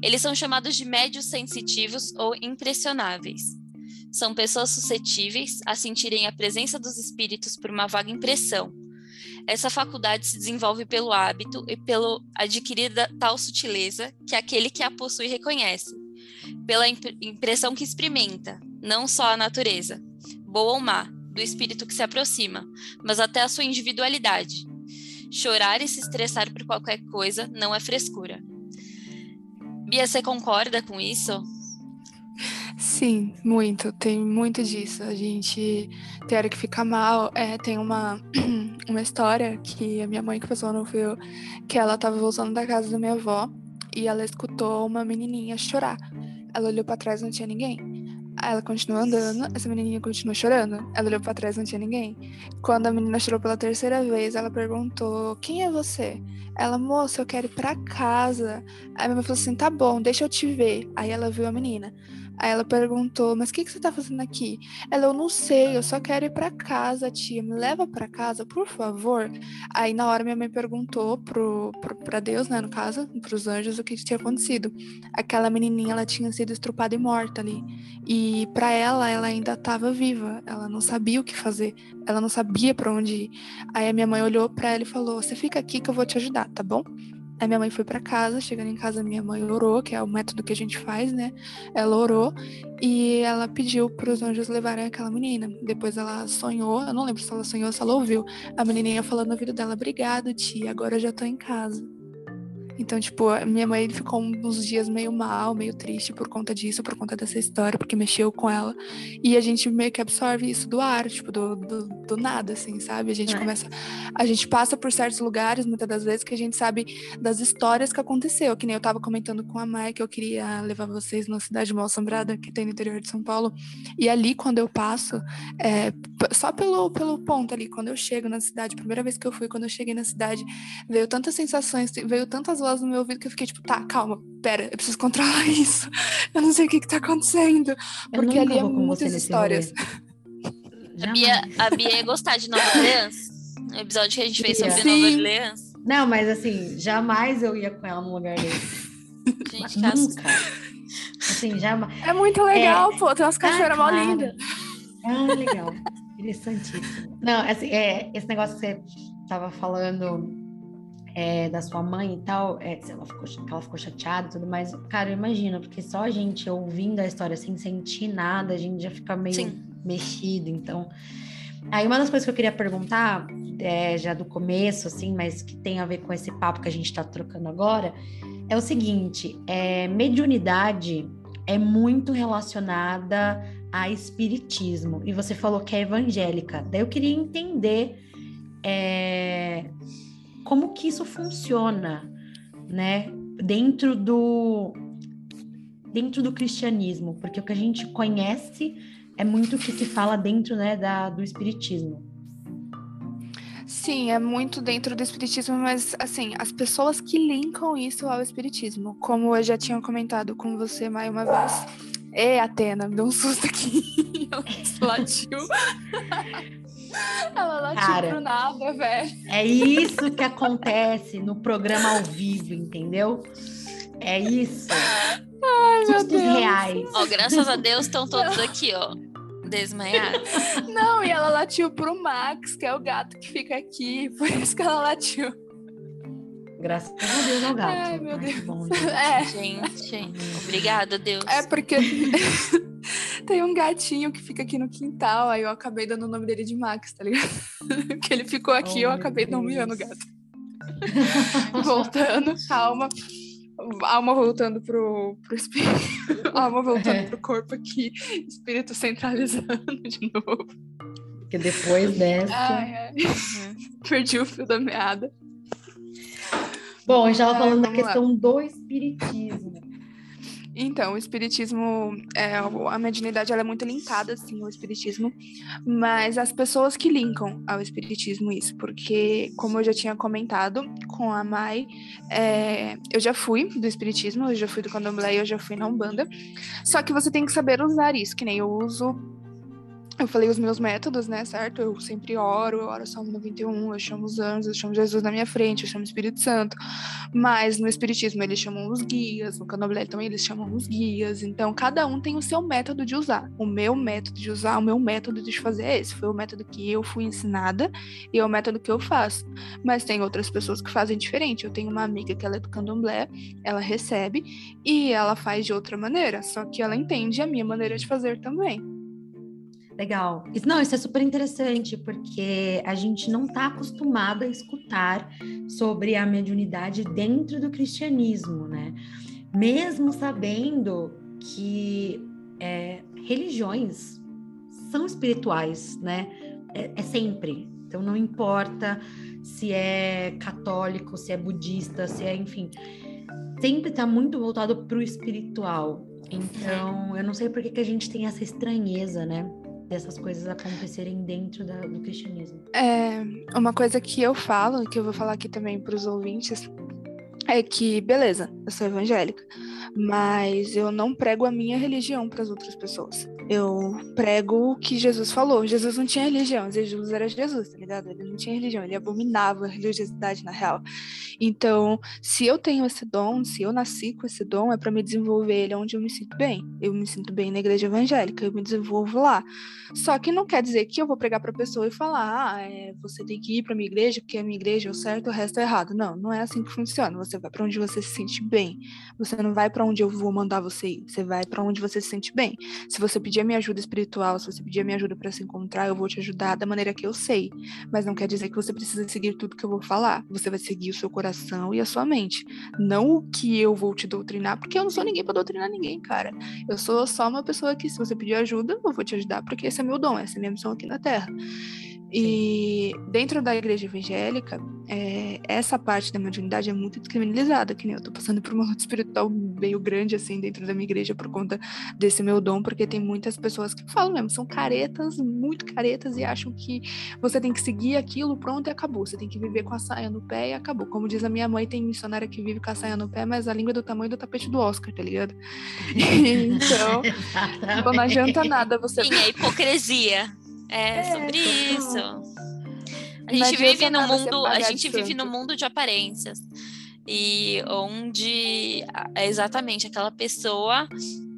[0.03, 3.43] Eles são chamados de médios sensitivos ou impressionáveis.
[4.13, 8.73] São pessoas suscetíveis a sentirem a presença dos espíritos por uma vaga impressão.
[9.47, 14.91] Essa faculdade se desenvolve pelo hábito e pelo adquirir tal sutileza que aquele que a
[14.91, 15.95] possui reconhece,
[16.67, 20.01] pela imp impressão que experimenta, não só a natureza,
[20.47, 22.67] boa ou má, do espírito que se aproxima,
[23.03, 24.67] mas até a sua individualidade.
[25.31, 28.41] Chorar e se estressar por qualquer coisa não é frescura.
[29.89, 31.43] Bia, você concorda com isso?
[32.79, 33.93] Sim, muito.
[33.93, 35.03] Tem muito disso.
[35.03, 35.89] A gente
[36.29, 37.31] tem hora que fica mal.
[37.35, 38.21] É, tem uma,
[38.89, 41.17] uma história que a minha mãe que passou no fio,
[41.69, 43.49] que ela estava voltando da casa da minha avó
[43.95, 45.97] e ela escutou uma menininha chorar.
[46.53, 47.94] Ela olhou para trás, não tinha ninguém.
[48.37, 50.91] Aí ela continuou andando, essa menininha continuou chorando.
[50.95, 52.17] Ela olhou para trás, não tinha ninguém.
[52.63, 56.21] Quando a menina chorou pela terceira vez, ela perguntou: Quem é você?
[56.57, 58.65] Ela, moça, eu quero ir para casa.
[58.95, 60.91] Aí minha mãe falou assim: Tá bom, deixa eu te ver.
[60.97, 61.95] Aí ela viu a menina.
[62.39, 64.59] Aí ela perguntou: Mas o que, que você tá fazendo aqui?
[64.91, 67.43] Ela, eu não sei, eu só quero ir para casa, tia.
[67.43, 69.31] Me leva para casa, por favor.
[69.75, 73.79] Aí na hora minha mãe perguntou pro, pro, pra Deus, né, no caso, pros anjos,
[73.79, 74.73] o que, tinha acontecido.
[75.13, 77.63] Aquela menininha, ela tinha sido estrupada e morta ali.
[78.07, 80.43] E para ela, ela ainda estava viva.
[80.47, 81.75] Ela não sabia o que fazer.
[82.07, 83.31] Ela não sabia para onde ir.
[83.73, 86.05] Aí a minha mãe olhou para ela e falou: Você fica aqui que eu vou
[86.05, 86.83] te ajudar, tá bom?
[87.47, 90.43] Minha mãe foi para casa, chegando em casa, minha mãe orou, que é o método
[90.43, 91.33] que a gente faz, né?
[91.75, 92.33] Ela orou
[92.81, 95.49] e ela pediu para os anjos levarem aquela menina.
[95.63, 98.25] Depois ela sonhou, eu não lembro se ela sonhou ou se ela ouviu,
[98.57, 101.94] a menininha falando no ouvido dela: Obrigada, tia, agora eu já tô em casa.
[102.79, 106.97] Então, tipo, minha mãe ficou uns dias meio mal, meio triste por conta disso, por
[106.97, 108.75] conta dessa história, porque mexeu com ela.
[109.23, 112.81] E a gente meio que absorve isso do ar, tipo, do, do, do nada, assim,
[112.81, 113.11] sabe?
[113.11, 113.39] A gente é.
[113.39, 113.67] começa.
[114.15, 116.87] A gente passa por certos lugares, muitas das vezes, que a gente sabe
[117.21, 118.57] das histórias que aconteceu.
[118.57, 121.73] Que nem eu tava comentando com a Mai que eu queria levar vocês numa cidade
[121.73, 123.53] mal assombrada que tem no interior de São Paulo.
[123.99, 125.21] E ali, quando eu passo,
[125.61, 125.93] é,
[126.33, 129.49] só pelo, pelo ponto ali, quando eu chego na cidade, primeira vez que eu fui,
[129.49, 130.45] quando eu cheguei na cidade,
[130.89, 134.19] veio tantas sensações, veio tantas vozes no meu ouvido que eu fiquei tipo, tá, calma,
[134.43, 135.89] pera, eu preciso controlar isso.
[136.33, 137.77] Eu não sei o que que tá acontecendo.
[138.13, 139.73] Porque ali é muitas histórias.
[141.03, 143.15] A Bia, a Bia ia gostar de Nova Orleans.
[143.73, 145.03] O episódio que a gente fez sobre Sim.
[145.03, 145.61] Nova Orleans.
[145.85, 148.85] Não, mas assim, jamais eu ia com ela num lugar desse.
[149.51, 150.23] Gente, nunca.
[151.21, 151.93] Assim, jamais.
[152.07, 152.99] É muito legal, é...
[152.99, 153.15] pô.
[153.15, 153.97] Tem umas cachoeiras ah, claro.
[153.97, 154.35] mal lindas.
[155.05, 155.75] Ah, legal.
[156.19, 157.19] Interessantíssimo.
[157.21, 158.81] Não, assim, é, esse negócio que você
[159.29, 160.44] tava falando
[161.15, 164.75] é, da sua mãe e tal, é, ela, ficou, ela ficou chateada e tudo mais.
[164.89, 168.83] Cara, eu imagino, porque só a gente ouvindo a história sem sentir nada, a gente
[168.83, 169.63] já fica meio Sim.
[169.85, 170.51] mexido.
[170.51, 170.89] Então,
[171.71, 173.29] aí uma das coisas que eu queria perguntar,
[173.61, 176.73] é, já do começo, assim, mas que tem a ver com esse papo que a
[176.73, 177.95] gente está trocando agora,
[178.49, 181.09] é o seguinte: é, mediunidade
[181.47, 185.01] é muito relacionada a espiritismo.
[185.05, 186.67] E você falou que é evangélica.
[186.71, 188.01] Daí eu queria entender.
[188.67, 189.67] É,
[190.45, 192.09] como que isso funciona,
[192.69, 193.11] né,
[193.43, 194.73] dentro do
[195.93, 198.77] dentro do cristianismo, porque o que a gente conhece
[199.17, 202.03] é muito o que se fala dentro, né, da, do espiritismo.
[203.65, 208.97] Sim, é muito dentro do espiritismo, mas assim, as pessoas que linkam isso ao espiritismo,
[208.97, 211.53] como eu já tinha comentado com você mais uma vez.
[212.13, 214.29] Ê, Atena, me deu um susto aqui.
[214.81, 215.39] Ela latiu.
[217.35, 219.11] Ela latiu Cara, pro nada, velho.
[219.29, 223.23] É isso que acontece no programa ao vivo, entendeu?
[224.01, 224.69] É isso.
[225.43, 226.23] Ai, meu Deus.
[226.23, 226.91] reais.
[226.95, 228.95] Ó, graças a Deus estão todos aqui, ó.
[229.49, 230.29] Desmaiados.
[230.69, 234.11] Não, e ela latiu pro Max, que é o gato que fica aqui.
[234.17, 235.33] Por isso que ela latiu.
[236.61, 237.77] Graças a Deus é o gato.
[237.77, 238.41] Ai, meu Deus.
[238.41, 238.89] Bom, gente.
[238.89, 239.77] É.
[239.77, 241.23] gente, obrigada, Deus.
[241.29, 241.77] É porque
[243.25, 246.45] tem um gatinho que fica aqui no quintal, aí eu acabei dando o nome dele
[246.45, 247.29] de Max, tá ligado?
[248.03, 250.07] que ele ficou aqui, oh, eu acabei nomeando o gato.
[251.65, 252.89] voltando, calma.
[253.83, 255.71] Alma voltando pro, pro espírito.
[256.35, 257.07] Alma voltando é.
[257.07, 257.93] pro corpo aqui.
[258.27, 260.47] Espírito centralizando de novo.
[261.21, 262.35] Porque depois dessa.
[262.35, 262.95] Ai, ai.
[263.89, 265.13] Perdi o fio da meada.
[266.87, 267.85] Bom, a gente estava falando da vamos lá.
[267.85, 269.64] questão do espiritismo.
[270.57, 275.13] Então, o espiritismo, é, a mediunidade ela é muito linkada assim ao espiritismo,
[275.67, 281.13] mas as pessoas que linkam ao espiritismo isso, porque como eu já tinha comentado com
[281.13, 281.67] a Mai,
[282.11, 285.67] é, eu já fui do espiritismo, eu já fui do candomblé, eu já fui na
[285.67, 286.09] umbanda,
[286.65, 289.14] só que você tem que saber usar isso, que nem eu uso
[289.99, 291.63] eu falei os meus métodos, né, certo?
[291.63, 295.11] Eu sempre oro, eu oro Salmo 91, eu chamo os anjos, eu chamo Jesus na
[295.11, 296.57] minha frente, eu chamo o Espírito Santo.
[297.13, 301.23] Mas no Espiritismo eles chamam os guias, no Candomblé também eles chamam os guias.
[301.23, 303.31] Então cada um tem o seu método de usar.
[303.39, 305.95] O meu método de usar, o meu método de fazer é esse.
[305.95, 307.71] Foi o método que eu fui ensinada
[308.13, 309.25] e é o método que eu faço.
[309.65, 311.45] Mas tem outras pessoas que fazem diferente.
[311.45, 313.09] Eu tenho uma amiga que ela é do Candomblé,
[313.45, 314.25] ela recebe
[314.65, 318.21] e ela faz de outra maneira, só que ela entende a minha maneira de fazer
[318.21, 318.74] também.
[319.77, 320.25] Legal.
[320.33, 325.09] Isso, não, isso é super interessante, porque a gente não está acostumado a escutar
[325.49, 328.73] sobre a mediunidade dentro do cristianismo, né?
[329.35, 332.01] Mesmo sabendo que
[332.39, 334.01] é, religiões
[334.71, 336.09] são espirituais, né?
[336.55, 337.49] É, é sempre.
[337.67, 338.81] Então não importa
[339.25, 342.49] se é católico, se é budista, se é, enfim,
[343.41, 345.85] sempre está muito voltado para o espiritual.
[346.11, 349.29] Então, eu não sei por que, que a gente tem essa estranheza, né?
[349.75, 352.41] Dessas coisas acontecerem dentro da, do cristianismo.
[352.55, 353.03] É,
[353.37, 356.49] uma coisa que eu falo, que eu vou falar aqui também para os ouvintes,
[357.27, 359.23] é que, beleza, eu sou evangélica,
[359.77, 363.09] mas eu não prego a minha religião para as outras pessoas.
[363.29, 365.47] Eu prego o que Jesus falou.
[365.47, 367.89] Jesus não tinha religião, Jesus era Jesus, tá ligado?
[367.89, 370.61] Ele não tinha religião, ele abominava a religiosidade na real.
[371.19, 374.83] Então, se eu tenho esse dom, se eu nasci com esse dom, é para me
[374.83, 376.45] desenvolver ele onde eu me sinto bem.
[376.61, 379.25] Eu me sinto bem na igreja evangélica, eu me desenvolvo lá.
[379.75, 382.41] Só que não quer dizer que eu vou pregar para a pessoa e falar, ah,
[382.43, 385.09] é, você tem que ir para minha igreja, porque a minha igreja é o certo,
[385.09, 385.75] o resto é errado.
[385.75, 386.97] Não, não é assim que funciona.
[386.99, 388.59] Você vai para onde você se sente bem.
[388.99, 390.85] Você não vai para onde eu vou mandar você ir.
[390.87, 392.37] Você vai para onde você se sente bem.
[392.69, 395.23] Se você pedir a minha ajuda espiritual, se você pedir a minha ajuda para se
[395.23, 397.31] encontrar, eu vou te ajudar da maneira que eu sei.
[397.73, 400.05] Mas não quer dizer que você precisa seguir tudo que eu vou falar.
[400.11, 402.25] Você vai seguir o seu coração e a sua mente.
[402.59, 405.81] Não o que eu vou te doutrinar, porque eu não sou ninguém para doutrinar ninguém,
[405.81, 406.11] cara.
[406.49, 409.47] Eu sou só uma pessoa que, se você pedir ajuda, eu vou te ajudar, porque
[409.47, 411.09] esse é meu dom, essa é minha missão aqui na Terra.
[411.93, 417.77] E dentro da igreja evangélica, é, essa parte da mediunidade é muito descriminalizada, que nem
[417.77, 421.09] eu tô passando por uma luta espiritual meio grande, assim, dentro da minha igreja por
[421.09, 421.39] conta
[421.77, 426.05] desse meu dom, porque tem muitas pessoas que falam mesmo, são caretas, muito caretas, e
[426.05, 426.63] acham que
[427.01, 428.87] você tem que seguir aquilo, pronto, e acabou.
[428.87, 430.67] Você tem que viver com a saia no pé e acabou.
[430.67, 433.29] Como diz a minha mãe, tem missionária que vive com a saia no pé, mas
[433.29, 435.15] a língua é do tamanho do tapete do Oscar, tá ligado?
[435.75, 440.13] então, tipo, não adianta nada você Sim, é hipocrisia.
[440.49, 441.59] É, sobre total.
[441.59, 442.44] isso.
[443.07, 446.21] A gente vive você mundo, a gente vive no mundo de aparências.
[446.87, 448.63] E onde
[448.95, 450.69] é exatamente aquela pessoa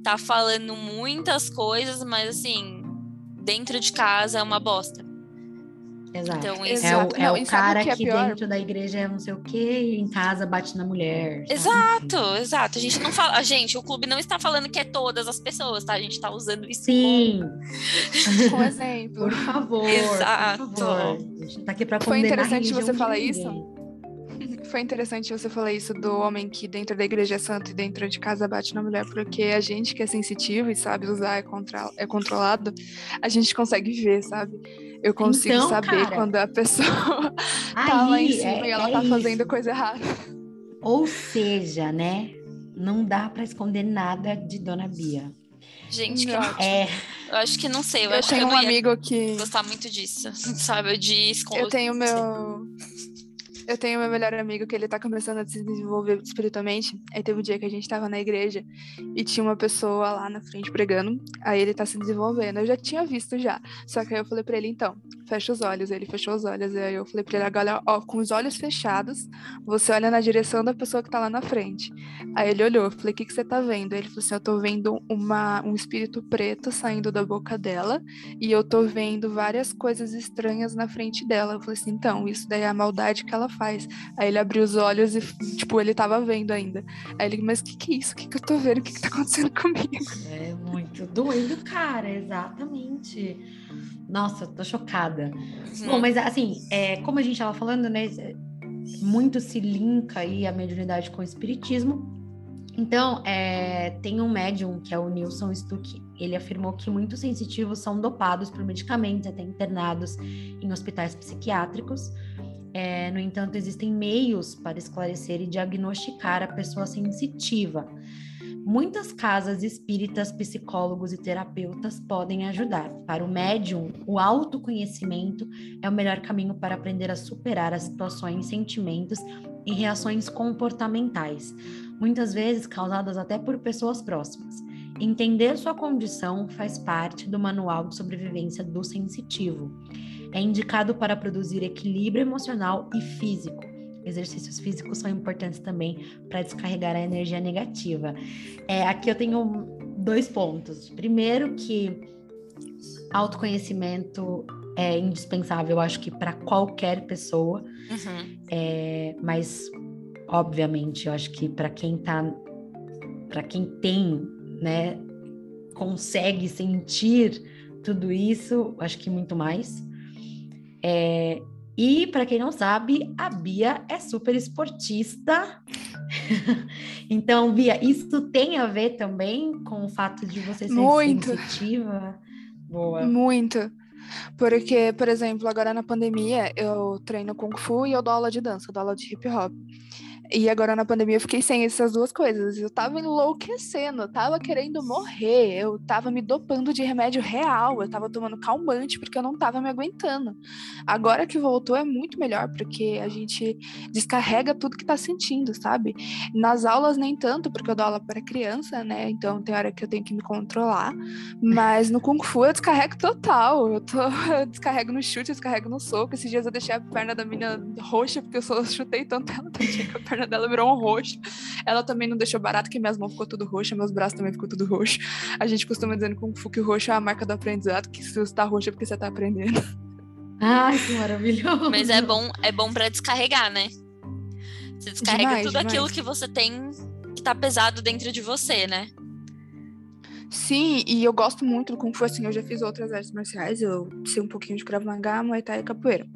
[0.02, 2.82] tá falando muitas coisas, mas assim,
[3.42, 5.05] dentro de casa é uma bosta.
[6.20, 6.38] Exato.
[6.38, 7.16] Então, é o, Exato.
[7.16, 8.28] é Não, o cara que é que pior?
[8.28, 11.44] dentro da igreja é não sei o quê e em casa bate na mulher.
[11.46, 11.52] sabe?
[11.54, 12.78] Exato, exato.
[12.78, 13.42] A gente não fala.
[13.42, 15.94] Gente, o clube não está falando que é todas as pessoas, tá?
[15.94, 17.40] A gente tá usando isso Sim,
[18.50, 19.24] com exemplo.
[19.24, 19.88] por favor.
[19.88, 20.68] Exato.
[20.68, 21.18] Por favor.
[21.40, 23.76] A gente tá aqui pra Foi interessante você falar isso.
[24.70, 28.08] Foi interessante você falar isso do homem que dentro da igreja é santo e dentro
[28.08, 31.42] de casa bate na mulher, porque a gente que é sensitivo e sabe usar, é,
[31.42, 31.88] contra...
[31.96, 32.74] é controlado,
[33.22, 34.52] a gente consegue ver, sabe?
[35.02, 36.86] Eu consigo Então, saber cara, quando a pessoa
[37.74, 39.46] tá lá em Aí, cima é- e ela é tá fazendo isso.
[39.48, 40.00] coisa errada.
[40.82, 42.30] Ou seja, né?
[42.76, 45.30] Não dá pra esconder nada de Dona Bia.
[45.88, 46.40] Gente, que Não.
[46.40, 46.62] ótimo.
[46.62, 46.88] É,
[47.30, 48.06] Eu acho que não sei.
[48.06, 49.36] Eu, Eu acho que tenho eu um amigo que.
[49.36, 50.30] gostar muito disso.
[50.58, 50.96] Sabe?
[50.98, 51.62] De esconder.
[51.62, 52.66] Eu tenho meu.
[53.68, 56.96] Eu tenho meu melhor amigo que ele tá começando a se desenvolver espiritualmente.
[57.12, 58.64] Aí teve um dia que a gente tava na igreja
[59.16, 61.20] e tinha uma pessoa lá na frente pregando.
[61.42, 62.60] Aí ele tá se desenvolvendo.
[62.60, 63.60] Eu já tinha visto já.
[63.84, 65.90] Só que aí eu falei pra ele, então, fecha os olhos.
[65.90, 66.76] Ele fechou os olhos.
[66.76, 69.28] Aí eu falei pra ele, agora, ó, com os olhos fechados,
[69.64, 71.92] você olha na direção da pessoa que tá lá na frente.
[72.36, 73.94] Aí ele olhou, eu falei, o que, que você tá vendo?
[73.94, 78.00] Aí ele falou assim, eu tô vendo uma, um espírito preto saindo da boca dela
[78.40, 81.54] e eu tô vendo várias coisas estranhas na frente dela.
[81.54, 83.88] Eu falei assim, então, isso daí é a maldade que ela faz.
[84.16, 85.20] Aí ele abriu os olhos e,
[85.56, 86.84] tipo, ele tava vendo ainda.
[87.18, 88.12] Aí ele, mas o que que é isso?
[88.12, 88.78] O que que eu tô vendo?
[88.78, 90.04] O que que tá acontecendo comigo?
[90.30, 93.36] é muito doido, cara, exatamente.
[94.08, 95.32] Nossa, tô chocada.
[95.86, 98.08] Bom, mas assim, é, como a gente estava falando, né?
[99.00, 102.14] Muito se linka aí a mediunidade com o espiritismo.
[102.78, 106.02] Então, é, tem um médium que é o Nilson Stuck.
[106.18, 112.12] Ele afirmou que muitos sensitivos são dopados por medicamentos, até internados em hospitais psiquiátricos.
[112.78, 117.88] É, no entanto, existem meios para esclarecer e diagnosticar a pessoa sensitiva.
[118.66, 122.90] Muitas casas espíritas, psicólogos e terapeutas podem ajudar.
[123.06, 125.48] Para o médium, o autoconhecimento
[125.80, 129.18] é o melhor caminho para aprender a superar as situações, sentimentos
[129.64, 131.54] e reações comportamentais,
[131.98, 134.54] muitas vezes causadas até por pessoas próximas.
[135.00, 139.72] Entender sua condição faz parte do manual de sobrevivência do sensitivo.
[140.32, 143.64] É indicado para produzir equilíbrio emocional e físico.
[144.04, 148.14] Exercícios físicos são importantes também para descarregar a energia negativa.
[148.68, 149.66] É, aqui eu tenho
[149.98, 150.88] dois pontos.
[150.90, 152.00] Primeiro, que
[153.12, 154.44] autoconhecimento
[154.76, 157.62] é indispensável, eu acho que para qualquer pessoa.
[157.62, 158.38] Uhum.
[158.50, 159.70] É, mas,
[160.28, 162.22] obviamente, eu acho que para quem tá.
[163.28, 164.98] Para quem tem né,
[165.74, 167.42] consegue sentir
[167.82, 169.85] tudo isso, acho que muito mais.
[170.82, 171.40] É,
[171.76, 175.62] e para quem não sabe, a Bia é super esportista.
[177.10, 181.26] então, Bia, isso tem a ver também com o fato de você ser muito.
[181.26, 182.18] sensitiva?
[182.68, 183.04] Boa.
[183.04, 183.70] Muito.
[184.36, 188.40] Porque, por exemplo, agora na pandemia, eu treino Kung Fu e eu dou aula de
[188.40, 189.52] dança, dou aula de hip hop.
[190.32, 192.58] E agora na pandemia eu fiquei sem essas duas coisas.
[192.58, 197.88] Eu tava enlouquecendo, eu tava querendo morrer, eu tava me dopando de remédio real, eu
[197.88, 200.36] tava tomando calmante porque eu não tava me aguentando.
[200.86, 203.56] Agora que voltou é muito melhor, porque a gente
[203.90, 205.94] descarrega tudo que tá sentindo, sabe?
[206.34, 209.10] Nas aulas nem tanto, porque eu dou aula para criança, né?
[209.10, 210.94] Então tem hora que eu tenho que me controlar.
[211.42, 213.72] Mas no Kung Fu eu descarrego total.
[213.72, 214.00] Eu, tô,
[214.32, 216.14] eu descarrego no chute, eu descarrego no soco.
[216.14, 219.50] Esses dias eu deixei a perna da menina roxa, porque eu só chutei tanto ela,
[219.52, 221.18] tadinha, que a perna dela virou um roxo.
[221.66, 224.48] Ela também não deixou barato, que minhas mãos ficou tudo roxa, meus braços também ficou
[224.48, 224.98] tudo roxo.
[225.38, 227.90] A gente costuma dizer no Kung Fu que o roxo é a marca do aprendizado,
[227.90, 229.60] que se você tá roxo é porque você tá aprendendo.
[230.40, 231.70] Ai, que maravilhoso.
[231.70, 233.68] Mas é bom, é bom para descarregar, né?
[234.78, 235.66] Você descarrega demais, tudo demais.
[235.66, 236.70] aquilo que você tem
[237.14, 238.88] que tá pesado dentro de você, né?
[240.28, 243.62] Sim, e eu gosto muito do Kung Fu, assim, eu já fiz outras artes marciais,
[243.62, 246.06] eu sei um pouquinho de Krav Maga, Muay Thai e Capoeira.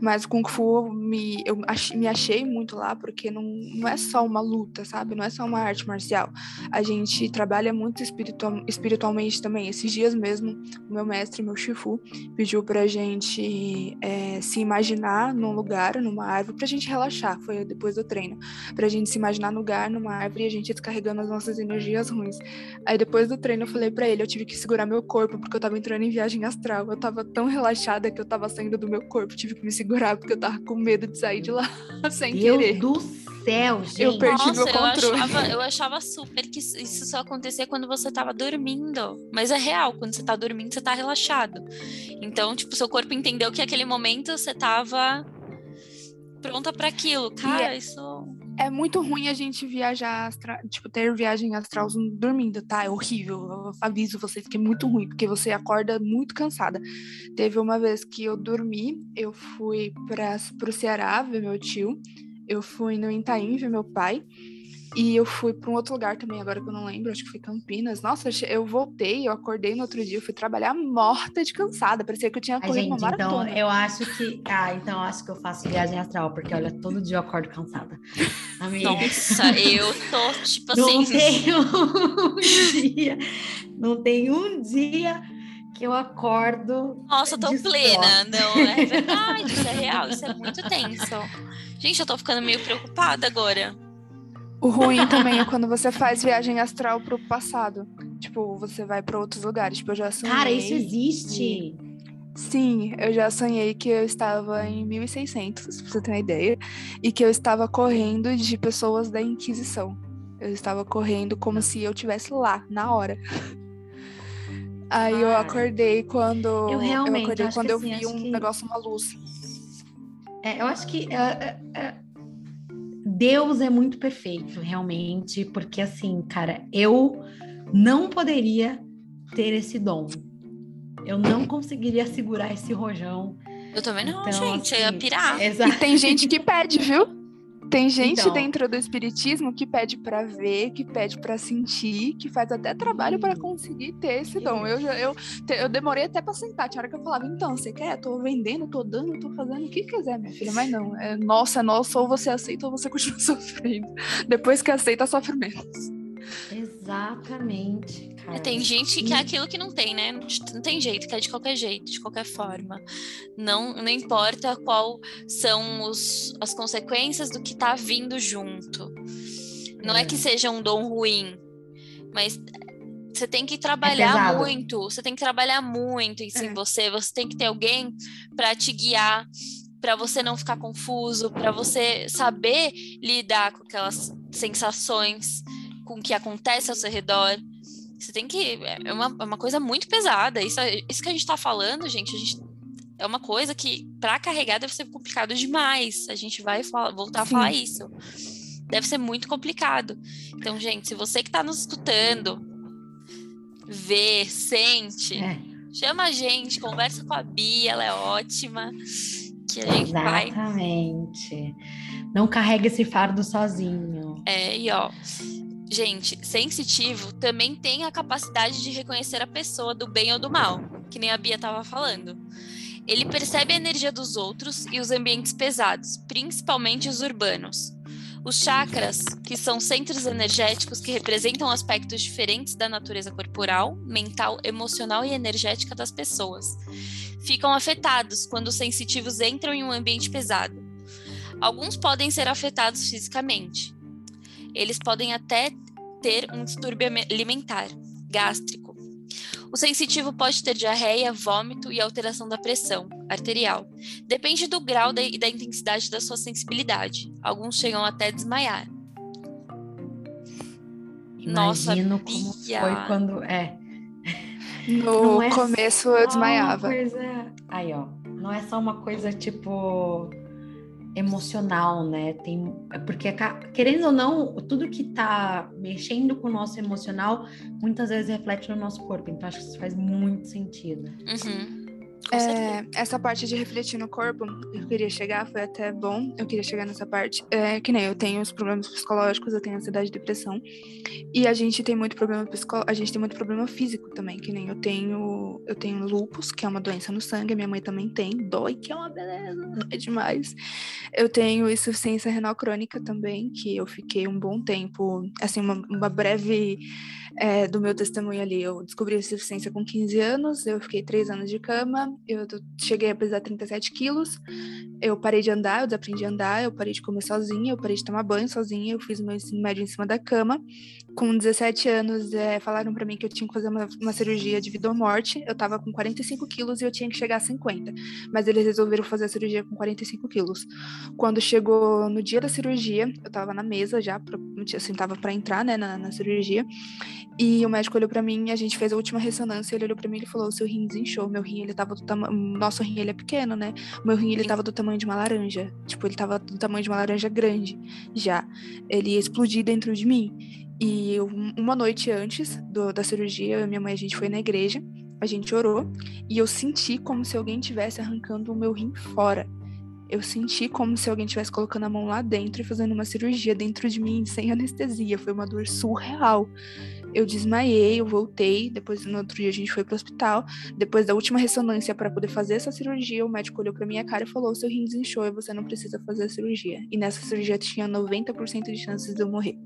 [0.00, 1.56] Mas o Kung Fu, me, eu
[1.94, 5.14] me achei muito lá, porque não, não é só uma luta, sabe?
[5.14, 6.30] Não é só uma arte marcial.
[6.72, 9.68] A gente trabalha muito espiritual, espiritualmente também.
[9.68, 12.00] Esses dias mesmo, o meu mestre, meu Shifu,
[12.36, 17.94] pediu pra gente é, se imaginar num lugar, numa árvore, pra gente relaxar, foi depois
[17.94, 18.38] do treino.
[18.74, 22.10] Pra gente se imaginar no lugar, numa árvore, e a gente descarregando as nossas energias
[22.10, 22.38] ruins.
[22.84, 25.54] Aí depois do treino eu falei para ele, eu tive que segurar meu corpo porque
[25.54, 26.90] eu tava entrando em viagem astral.
[26.90, 30.16] Eu tava tão relaxada que eu tava saindo do meu corpo, tive que me segurar
[30.16, 31.68] porque eu tava com medo de sair de lá
[32.10, 32.78] sem Deus querer.
[32.78, 32.98] do
[33.44, 34.00] céu, gente.
[34.02, 35.18] Eu perdi Nossa, meu controle.
[35.18, 39.28] Eu achava, eu achava super que isso só acontecia quando você tava dormindo.
[39.30, 41.62] Mas é real, quando você tá dormindo, você tá relaxado.
[42.22, 45.22] Então, tipo, seu corpo entendeu que aquele momento você tava
[46.40, 47.30] pronta para aquilo.
[47.30, 48.23] Cara, isso
[48.58, 50.58] é muito ruim a gente viajar, astra...
[50.68, 52.84] tipo, ter viagem astral dormindo, tá?
[52.84, 53.38] É horrível.
[53.38, 56.80] Eu aviso vocês que é muito ruim, porque você acorda muito cansada.
[57.36, 62.00] Teve uma vez que eu dormi, eu fui para pro Ceará ver meu tio,
[62.48, 64.22] eu fui no Itaim ver meu pai.
[64.96, 67.30] E eu fui para um outro lugar também, agora que eu não lembro, acho que
[67.30, 68.00] foi Campinas.
[68.00, 72.30] Nossa, eu voltei, eu acordei no outro dia, eu fui trabalhar morta de cansada, parecia
[72.30, 73.50] que eu tinha corrido gente, uma maratona.
[73.50, 76.70] Então, eu acho que, ah, então eu acho que eu faço viagem astral, porque olha,
[76.70, 77.98] todo dia eu acordo cansada.
[78.60, 78.90] Amiga.
[78.90, 81.18] Nossa, eu tô tipo não assim.
[81.18, 82.36] Tem um
[82.94, 83.18] dia,
[83.76, 85.20] não tem um dia
[85.74, 87.04] que eu acordo.
[87.08, 88.24] Nossa, eu tô plena.
[88.24, 91.16] Não, é verdade, isso é real, isso é muito tenso.
[91.80, 93.83] Gente, eu tô ficando meio preocupada agora.
[94.64, 97.86] O ruim também é quando você faz viagem astral pro passado.
[98.18, 99.76] Tipo, você vai para outros lugares.
[99.76, 100.34] Tipo, eu já sonhei.
[100.34, 101.76] Cara, isso existe.
[102.34, 106.58] Sim, eu já sonhei que eu estava em 1600, pra você ter uma ideia,
[107.02, 109.98] e que eu estava correndo de pessoas da Inquisição.
[110.40, 113.18] Eu estava correndo como se eu estivesse lá, na hora.
[114.88, 118.30] Aí eu acordei quando eu realmente eu acordei quando eu assim, vi um que...
[118.30, 119.14] negócio, uma luz.
[120.42, 121.94] É, eu acho que é, é,
[123.04, 127.22] Deus é muito perfeito, realmente, porque assim, cara, eu
[127.72, 128.80] não poderia
[129.34, 130.06] ter esse dom.
[131.04, 133.36] Eu não conseguiria segurar esse rojão.
[133.74, 135.40] Eu também não, então, gente, assim, eu ia assim, pirar.
[135.42, 135.72] Exato.
[135.72, 137.23] E tem gente que pede, viu?
[137.70, 142.28] Tem gente então, dentro do espiritismo que pede para ver, que pede para sentir, que
[142.28, 144.66] faz até trabalho para conseguir ter esse dom.
[144.66, 145.16] Eu, eu,
[145.48, 146.68] eu demorei até para sentar.
[146.68, 147.96] Tinha hora que eu falava, então, você quer?
[147.98, 150.52] Tô vendendo, tô dando, tô fazendo o que quiser, minha filha.
[150.52, 153.88] Mas não, é nossa, é nossa, ou você aceita ou você continua sofrendo.
[154.28, 155.64] Depois que aceita, sofre menos.
[156.84, 158.38] Exatamente, cara.
[158.40, 160.12] Tem gente que é aquilo que não tem, né?
[160.12, 162.78] Não tem jeito, que é de qualquer jeito, de qualquer forma.
[163.38, 168.92] Não, não importa qual são os, as consequências do que tá vindo junto.
[169.82, 171.38] Não é, é que seja um dom ruim,
[172.12, 172.38] mas
[173.14, 176.52] você tem que trabalhar é muito, você tem que trabalhar muito em é.
[176.52, 177.94] você, você tem que ter alguém
[178.36, 179.26] para te guiar,
[179.80, 182.72] para você não ficar confuso, para você saber
[183.02, 185.42] lidar com aquelas sensações,
[185.84, 187.38] com o que acontece ao seu redor.
[187.98, 188.58] Você tem que.
[188.84, 190.42] É uma, é uma coisa muito pesada.
[190.42, 192.40] Isso, isso que a gente está falando, gente, a gente,
[192.98, 196.08] é uma coisa que, para carregar, deve ser complicado demais.
[196.08, 197.88] A gente vai falar, voltar a falar isso.
[198.68, 199.98] Deve ser muito complicado.
[200.36, 202.40] Então, gente, se você que está nos escutando,
[203.66, 205.38] vê, sente, é.
[205.72, 208.72] chama a gente, conversa com a Bia, ela é ótima
[209.52, 210.32] que a gente Exatamente.
[210.34, 211.54] vai.
[212.14, 214.22] Não carrega esse fardo sozinho.
[214.26, 214.90] É, e ó,
[215.74, 220.60] gente, sensitivo também tem a capacidade de reconhecer a pessoa do bem ou do mal,
[220.90, 222.16] que nem a Bia tava falando.
[222.86, 227.72] Ele percebe a energia dos outros e os ambientes pesados, principalmente os urbanos.
[228.24, 235.04] Os chakras, que são centros energéticos que representam aspectos diferentes da natureza corporal, mental, emocional
[235.04, 236.56] e energética das pessoas
[237.24, 240.62] ficam afetados quando os sensitivos entram em um ambiente pesado.
[241.40, 243.74] Alguns podem ser afetados fisicamente.
[244.54, 245.50] Eles podem até
[246.04, 247.68] ter um distúrbio alimentar,
[248.10, 248.76] gástrico.
[249.50, 253.66] O sensitivo pode ter diarreia, vômito e alteração da pressão arterial.
[254.02, 257.10] Depende do grau e da intensidade da sua sensibilidade.
[257.22, 258.68] Alguns chegam até a desmaiar.
[261.16, 263.56] Imagino Nossa, como foi quando é
[264.68, 266.68] no é começo eu desmaiava.
[266.68, 267.32] Coisa...
[267.48, 267.86] Aí, ó.
[268.04, 270.10] Não é só uma coisa tipo
[270.94, 272.12] emocional, né?
[272.14, 272.54] Tem
[272.86, 273.08] porque
[273.52, 277.26] querendo ou não, tudo que tá mexendo com o nosso emocional
[277.60, 279.10] muitas vezes reflete no nosso corpo.
[279.10, 280.88] Então acho que isso faz muito sentido.
[280.88, 281.63] Uhum.
[282.12, 286.42] É, essa parte de refletir no corpo, eu queria chegar, foi até bom, eu queria
[286.42, 287.24] chegar nessa parte.
[287.30, 290.40] É, que nem eu tenho os problemas psicológicos, eu tenho ansiedade e depressão.
[291.12, 294.32] E a gente tem muito problema psicológico, a gente tem muito problema físico também, que
[294.32, 297.60] nem eu tenho, eu tenho lupus, que é uma doença no sangue, a minha mãe
[297.60, 300.34] também tem, dói, que é uma beleza, dói demais.
[300.92, 305.88] Eu tenho insuficiência renal crônica também, que eu fiquei um bom tempo, assim, uma, uma
[305.88, 306.58] breve
[307.16, 308.42] é, do meu testemunho ali.
[308.42, 312.26] Eu descobri a insuficiência com 15 anos, eu fiquei 3 anos de cama, eu
[312.60, 314.18] cheguei a pesar 37 quilos,
[314.80, 317.76] eu parei de andar, eu desaprendi a andar, eu parei de comer sozinha, eu parei
[317.76, 320.40] de tomar banho sozinha, eu fiz meu ensino médio em cima da cama.
[320.96, 324.40] Com 17 anos, é, falaram para mim que eu tinha que fazer uma, uma, cirurgia
[324.40, 325.24] de vida ou morte.
[325.26, 327.72] Eu tava com 45 quilos e eu tinha que chegar a 50.
[328.12, 330.46] Mas eles resolveram fazer a cirurgia com 45 quilos.
[330.96, 334.18] Quando chegou no dia da cirurgia, eu tava na mesa já, pra,
[334.54, 336.44] assim, tava pra entrar, né, na, na cirurgia.
[337.18, 339.88] E o médico olhou para mim, a gente fez a última ressonância, ele olhou para
[339.88, 342.80] mim e falou: "O seu rim desinchou, meu rim ele tava do tamanho, nosso rim
[342.80, 343.54] ele é pequeno, né?
[343.84, 346.68] Meu rim ele tava do tamanho de uma laranja, tipo, ele tava do tamanho de
[346.68, 347.56] uma laranja grande
[347.94, 348.26] já.
[348.68, 350.43] Ele ia explodir dentro de mim.
[350.60, 350.96] E
[351.36, 354.62] uma noite antes do, da cirurgia, eu e minha mãe a gente foi na igreja,
[355.00, 355.70] a gente orou
[356.08, 359.26] e eu senti como se alguém tivesse arrancando o meu rim fora.
[359.90, 363.34] Eu senti como se alguém estivesse colocando a mão lá dentro e fazendo uma cirurgia
[363.34, 364.96] dentro de mim sem anestesia.
[364.96, 366.28] Foi uma dor surreal
[366.94, 370.24] eu desmaiei, eu voltei, depois no outro dia a gente foi pro hospital,
[370.56, 374.04] depois da última ressonância para poder fazer essa cirurgia, o médico olhou para minha cara
[374.04, 376.60] e falou: "Seu rim desinchou e você não precisa fazer a cirurgia".
[376.70, 379.36] E nessa cirurgia tinha 90% de chances de eu morrer.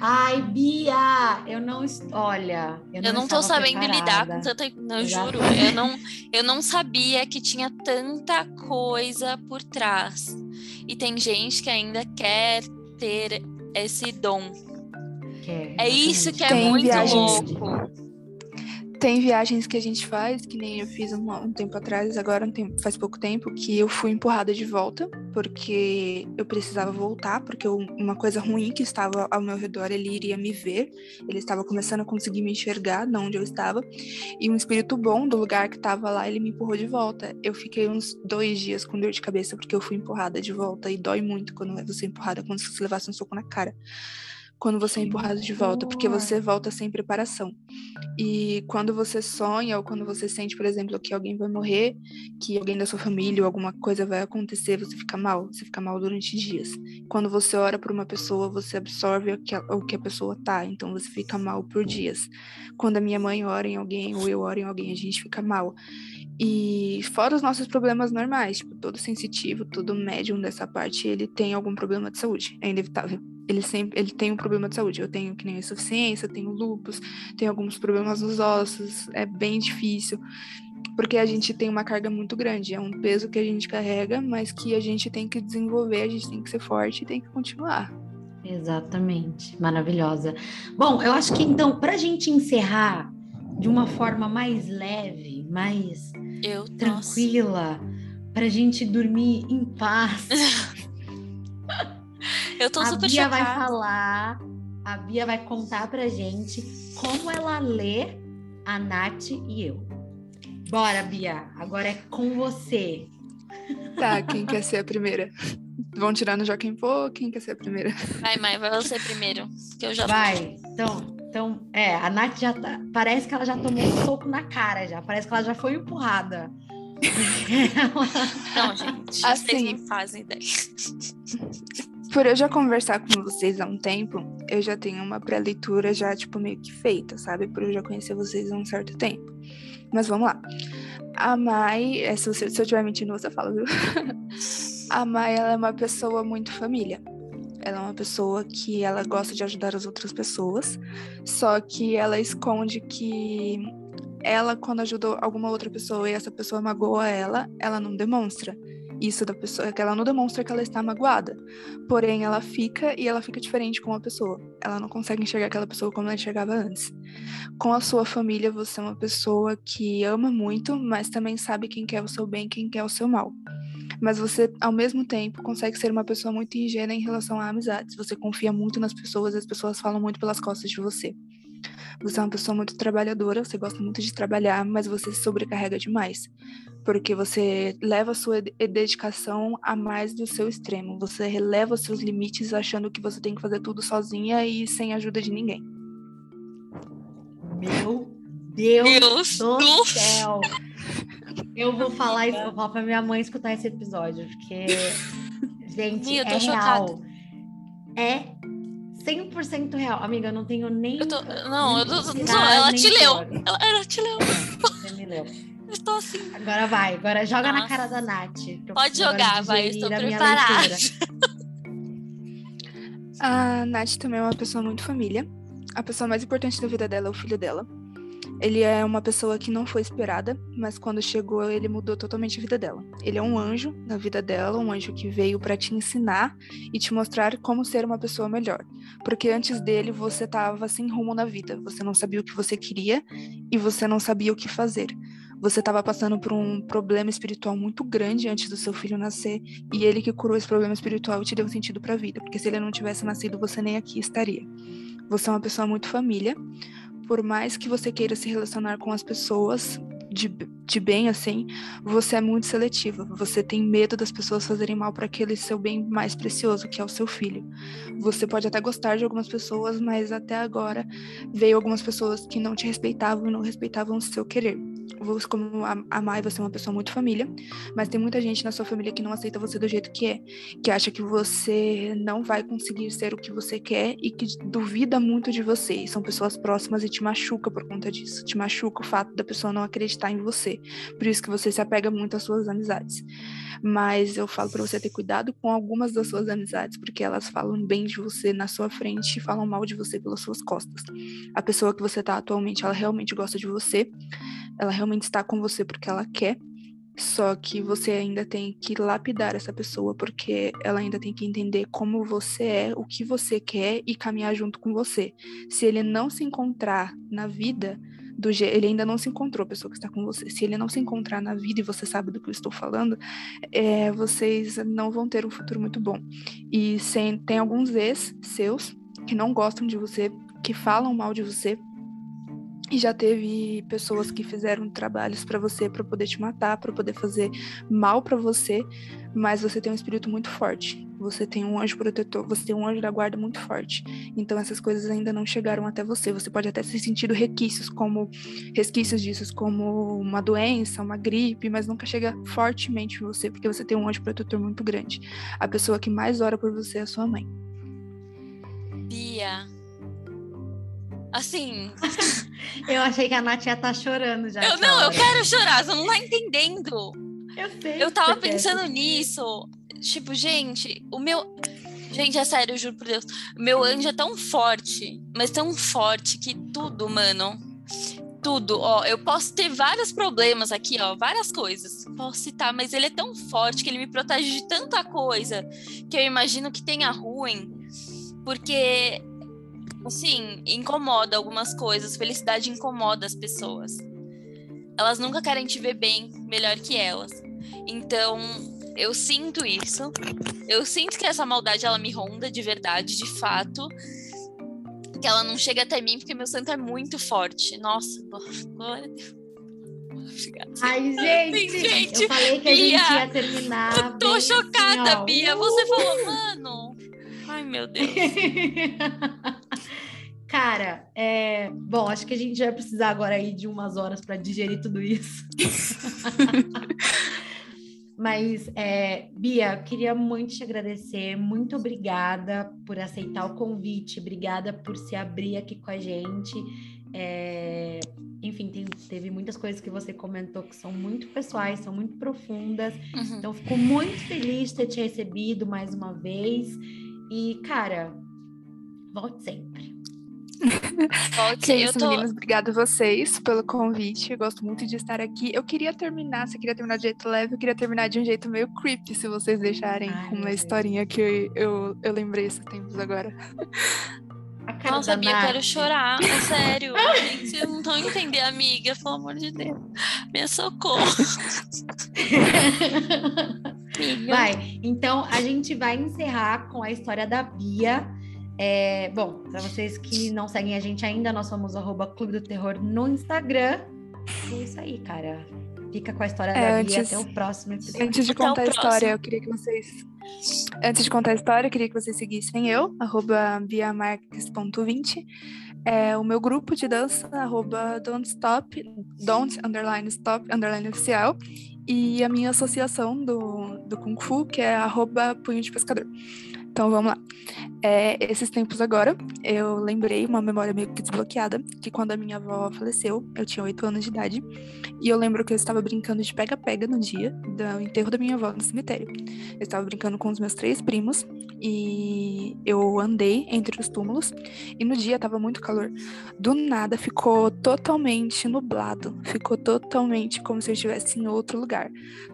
[0.00, 3.98] Ai, Bia, eu não olha, eu não, eu não tô sabendo preparada.
[3.98, 5.98] lidar com tanta, não juro, eu não,
[6.32, 10.36] eu não sabia que tinha tanta coisa por trás.
[10.86, 12.62] E tem gente que ainda quer
[12.98, 13.42] ter
[13.74, 14.52] esse dom.
[15.46, 17.14] É, é isso que é Tem muito viagens...
[17.14, 18.05] louco.
[19.06, 22.44] Tem viagens que a gente faz, que nem eu fiz um, um tempo atrás, agora
[22.44, 27.40] um tempo, faz pouco tempo, que eu fui empurrada de volta, porque eu precisava voltar,
[27.44, 30.90] porque eu, uma coisa ruim que estava ao meu redor, ele iria me ver,
[31.28, 33.80] ele estava começando a conseguir me enxergar de onde eu estava,
[34.40, 37.32] e um espírito bom do lugar que estava lá, ele me empurrou de volta.
[37.44, 40.90] Eu fiquei uns dois dias com dor de cabeça, porque eu fui empurrada de volta,
[40.90, 43.72] e dói muito quando você é empurrada, quando você levasse um soco na cara
[44.58, 47.52] quando você é empurrado de volta, porque você volta sem preparação.
[48.18, 51.94] E quando você sonha ou quando você sente, por exemplo, que alguém vai morrer,
[52.40, 55.80] que alguém da sua família ou alguma coisa vai acontecer, você fica mal, você fica
[55.80, 56.70] mal durante dias.
[57.08, 61.08] Quando você ora por uma pessoa, você absorve o que a, pessoa tá, então você
[61.10, 62.28] fica mal por dias.
[62.78, 65.42] Quando a minha mãe ora em alguém ou eu oro em alguém, a gente fica
[65.42, 65.74] mal.
[66.38, 71.54] E fora os nossos problemas normais, tipo, todo sensitivo, todo médium dessa parte, ele tem
[71.54, 73.18] algum problema de saúde, é inevitável.
[73.48, 75.00] Ele sempre ele tem um problema de saúde.
[75.00, 77.00] Eu tenho que nem insuficiência, tenho lúpus,
[77.36, 80.18] tenho alguns problemas nos ossos, é bem difícil.
[80.94, 84.20] Porque a gente tem uma carga muito grande, é um peso que a gente carrega,
[84.20, 87.20] mas que a gente tem que desenvolver, a gente tem que ser forte e tem
[87.20, 87.92] que continuar.
[88.44, 90.34] Exatamente, maravilhosa.
[90.76, 93.12] Bom, eu acho que então, para a gente encerrar
[93.58, 96.12] de uma forma mais leve, mais
[96.42, 97.80] Eu, tranquila,
[98.32, 100.28] para a gente dormir em paz,
[102.58, 104.40] Eu tô a super Bia vai falar,
[104.84, 106.62] a Bia vai contar pra gente
[106.94, 108.16] como ela lê
[108.64, 109.86] a Nath e eu.
[110.70, 113.06] Bora, Bia, agora é com você.
[113.96, 115.30] Tá, quem quer ser a primeira?
[115.94, 117.90] Vão tirar no Joaquim Pô, quem quer ser a primeira?
[118.20, 119.48] Vai, mãe, vai você primeiro.
[119.78, 123.58] Que eu já Vai, então, então, é, a Nath já tá, parece que ela já
[123.58, 126.50] tomou um soco na cara já, parece que ela já foi empurrada.
[128.56, 129.26] Não, gente.
[129.26, 129.44] Assim.
[129.44, 130.40] Vocês não fazem ideia.
[132.10, 136.16] Por eu já conversar com vocês há um tempo, eu já tenho uma pré-leitura já,
[136.16, 137.46] tipo, meio que feita, sabe?
[137.48, 139.30] Por eu já conhecer vocês há um certo tempo.
[139.92, 140.40] Mas vamos lá.
[141.16, 143.64] A Mai, é, se eu estiver mentindo, você fala, viu?
[144.88, 146.98] A Mai, ela é uma pessoa muito família.
[147.66, 150.78] Ela é uma pessoa que ela gosta de ajudar as outras pessoas,
[151.24, 153.58] só que ela esconde que
[154.22, 158.56] ela, quando ajudou alguma outra pessoa e essa pessoa magoa ela, ela não demonstra
[159.00, 161.36] isso da pessoa, que ela não demonstra que ela está magoada.
[161.88, 164.40] Porém, ela fica e ela fica diferente com a pessoa.
[164.62, 166.94] Ela não consegue enxergar aquela pessoa como ela enxergava antes.
[167.58, 171.84] Com a sua família, você é uma pessoa que ama muito, mas também sabe quem
[171.84, 173.32] quer o seu bem, quem quer o seu mal.
[174.00, 177.96] Mas você, ao mesmo tempo, consegue ser uma pessoa muito ingênua em relação a amizades.
[177.96, 181.14] Você confia muito nas pessoas e as pessoas falam muito pelas costas de você.
[182.02, 185.78] Você é uma pessoa muito trabalhadora, você gosta muito de trabalhar, mas você se sobrecarrega
[185.78, 186.28] demais.
[186.84, 190.98] Porque você leva a sua de- dedicação a mais do seu extremo.
[191.00, 194.92] Você releva os seus limites achando que você tem que fazer tudo sozinha e sem
[194.94, 195.64] ajuda de ninguém.
[197.58, 198.14] Meu
[198.54, 200.40] Deus Deus do do céu!
[201.56, 204.66] Eu vou falar isso, eu vou falar pra minha mãe escutar esse episódio, porque,
[205.74, 206.86] gente, Ih, eu tô é chocada.
[206.86, 207.00] real.
[207.96, 208.36] É
[209.02, 210.02] 100% real.
[210.02, 210.98] Amiga, eu não tenho nem.
[210.98, 211.20] Eu tô.
[211.22, 212.12] Não, eu tô.
[212.12, 213.12] nem não, ela nem te leu.
[213.46, 214.18] Ela, ela te leu.
[214.60, 215.24] Você me leu.
[215.66, 216.20] Eu tô assim.
[216.32, 217.68] Agora vai, agora joga na Nossa.
[217.68, 218.38] cara da Nath.
[218.72, 219.66] Pode jogar, vai.
[219.66, 220.76] Estou preparada.
[223.18, 225.26] A Nath também é uma pessoa muito família.
[225.74, 227.66] A pessoa mais importante da vida dela é o filho dela.
[228.40, 232.40] Ele é uma pessoa que não foi esperada, mas quando chegou, ele mudou totalmente a
[232.40, 232.84] vida dela.
[233.02, 236.36] Ele é um anjo na vida dela, um anjo que veio para te ensinar
[236.72, 238.64] e te mostrar como ser uma pessoa melhor.
[239.04, 241.58] Porque antes dele, você estava sem rumo na vida.
[241.62, 243.02] Você não sabia o que você queria
[243.50, 244.88] e você não sabia o que fazer.
[245.40, 249.42] Você estava passando por um problema espiritual muito grande antes do seu filho nascer
[249.72, 252.38] e ele que curou esse problema espiritual e te deu sentido para a vida, porque
[252.38, 254.42] se ele não tivesse nascido, você nem aqui estaria.
[255.10, 256.34] Você é uma pessoa muito família,
[257.06, 259.80] por mais que você queira se relacionar com as pessoas
[260.10, 261.46] de, de bem assim,
[261.82, 263.04] você é muito seletiva.
[263.10, 266.84] Você tem medo das pessoas fazerem mal para aquele seu bem mais precioso, que é
[266.84, 267.44] o seu filho.
[268.00, 270.86] Você pode até gostar de algumas pessoas, mas até agora
[271.32, 274.58] veio algumas pessoas que não te respeitavam e não respeitavam o seu querer.
[275.06, 277.28] Você, como a, Mai, você é uma pessoa muito família,
[277.74, 280.20] mas tem muita gente na sua família que não aceita você do jeito que é,
[280.62, 285.00] que acha que você não vai conseguir ser o que você quer e que duvida
[285.00, 285.74] muito de você.
[285.74, 288.24] E são pessoas próximas e te machuca por conta disso.
[288.24, 290.60] Te machuca o fato da pessoa não acreditar em você.
[290.98, 293.04] Por isso que você se apega muito às suas amizades.
[293.62, 297.64] Mas eu falo para você ter cuidado com algumas das suas amizades, porque elas falam
[297.64, 300.82] bem de você na sua frente e falam mal de você pelas suas costas.
[301.34, 303.90] A pessoa que você tá atualmente, ela realmente gosta de você,
[304.58, 306.38] ela realmente está com você porque ela quer,
[306.98, 311.66] só que você ainda tem que lapidar essa pessoa, porque ela ainda tem que entender
[311.70, 315.12] como você é, o que você quer e caminhar junto com você.
[315.50, 317.78] Se ele não se encontrar na vida,
[318.18, 318.44] do je...
[318.44, 320.30] ele ainda não se encontrou, a pessoa que está com você.
[320.30, 322.98] Se ele não se encontrar na vida, e você sabe do que eu estou falando,
[323.52, 326.00] é, vocês não vão ter um futuro muito bom.
[326.50, 327.18] E sem...
[327.18, 328.74] tem alguns ex seus
[329.06, 330.10] que não gostam de você,
[330.42, 331.58] que falam mal de você,
[332.70, 336.94] e já teve pessoas que fizeram trabalhos para você para poder te matar, para poder
[336.94, 337.30] fazer
[337.70, 338.64] mal para você,
[339.14, 340.84] mas você tem um espírito muito forte.
[340.98, 343.84] Você tem um anjo protetor, você tem um anjo da guarda muito forte.
[344.16, 346.12] Então essas coisas ainda não chegaram até você.
[346.12, 348.10] Você pode até ter sentido resquícios como
[348.54, 353.64] resquícios disso, como uma doença, uma gripe, mas nunca chega fortemente em você, porque você
[353.64, 355.00] tem um anjo protetor muito grande.
[355.38, 357.26] A pessoa que mais ora por você é a sua mãe.
[358.88, 359.55] Bia.
[361.16, 361.72] Assim,
[362.68, 364.42] Eu achei que a Nath ia estar chorando já.
[364.44, 364.94] eu não, eu hora.
[364.94, 366.92] quero chorar, você não tá entendendo.
[367.36, 367.82] Eu sei.
[367.82, 369.48] Eu tava pensando nisso.
[369.80, 371.36] Tipo, gente, o meu.
[371.92, 373.04] Gente, é sério, eu juro por Deus.
[373.36, 377.38] Meu anjo é tão forte, mas tão forte que tudo, mano.
[378.22, 381.84] Tudo, ó, eu posso ter vários problemas aqui, ó, várias coisas.
[381.96, 385.46] Posso citar, mas ele é tão forte que ele me protege de tanta coisa
[385.88, 387.48] que eu imagino que tenha ruim.
[388.24, 389.00] Porque,
[389.86, 391.96] assim, incomoda algumas coisas.
[391.96, 393.76] Felicidade incomoda as pessoas.
[394.78, 397.12] Elas nunca querem te ver bem, melhor que elas.
[397.66, 398.18] Então,
[398.76, 399.90] eu sinto isso.
[400.48, 403.68] Eu sinto que essa maldade ela me ronda de verdade, de fato.
[405.00, 407.56] Que ela não chega até mim porque meu santo é muito forte.
[407.58, 408.02] Nossa,
[408.54, 409.16] glória a Deus.
[410.62, 413.76] Ai, gente, gente, eu falei que a Bia, gente ia terminar.
[413.78, 415.34] Eu tô chocada, assim, Bia.
[415.34, 416.76] Você falou, mano.
[417.28, 417.90] Ai, meu Deus.
[420.28, 421.50] Cara, é...
[421.50, 424.80] bom, acho que a gente vai precisar agora aí de umas horas para digerir tudo
[424.82, 425.26] isso.
[427.98, 431.16] Mas, é, Bia, queria muito te agradecer.
[431.16, 433.98] Muito obrigada por aceitar o convite.
[434.00, 436.34] Obrigada por se abrir aqui com a gente.
[436.92, 437.80] É,
[438.22, 442.74] enfim, tem, teve muitas coisas que você comentou que são muito pessoais, são muito profundas.
[442.74, 443.18] Uhum.
[443.18, 446.48] Então, fico muito feliz de ter te recebido mais uma vez.
[447.10, 447.94] E, cara,
[448.92, 449.75] volte sempre.
[451.14, 451.88] Volte, é isso, tô...
[451.88, 452.10] meninas.
[452.10, 454.12] Obrigada a vocês pelo convite.
[454.12, 455.30] Eu gosto muito de estar aqui.
[455.34, 458.28] Eu queria terminar, se queria terminar de jeito leve, eu queria terminar de um jeito
[458.28, 462.78] meio creepy, se vocês deixarem Ai, uma historinha que eu, eu, eu lembrei esses tempos
[462.78, 463.14] agora.
[464.64, 465.98] Nossa, Bia, eu quero chorar.
[466.02, 466.74] É sério.
[466.96, 468.76] Gente, vocês não estão entendendo, amiga.
[468.76, 469.58] Pelo amor de Deus.
[470.12, 470.84] Me socorro.
[474.08, 477.86] vai, então a gente vai encerrar com a história da Bia.
[478.38, 482.20] É, bom, para vocês que não seguem a gente ainda, nós somos arroba Clube do
[482.20, 483.60] Terror no Instagram.
[484.30, 485.26] E é isso aí, cara.
[485.72, 487.86] Fica com a história é, da antes, até o próximo episódio.
[487.86, 489.86] Antes de contar a história, eu queria que vocês.
[490.62, 495.04] Antes de contar a história, eu queria que vocês seguissem eu, arroba biamarques.20.
[495.64, 498.62] É, o meu grupo de dança, arroba don't stop,
[499.04, 501.16] don't underline stop, underline oficial.
[501.66, 505.86] E a minha associação do, do Kung Fu, que é arroba punho de pescador.
[506.56, 506.98] Então vamos lá.
[507.68, 512.14] É, esses tempos agora, eu lembrei uma memória meio que desbloqueada, que quando a minha
[512.14, 514.22] avó faleceu, eu tinha oito anos de idade,
[514.80, 518.14] e eu lembro que eu estava brincando de pega-pega no dia do enterro da minha
[518.14, 518.86] avó no cemitério.
[519.32, 521.04] Eu estava brincando com os meus três primos,
[521.40, 524.12] e eu andei entre os túmulos,
[524.58, 525.72] e no dia estava muito calor.
[526.20, 531.68] Do nada ficou totalmente nublado, ficou totalmente como se eu estivesse em outro lugar.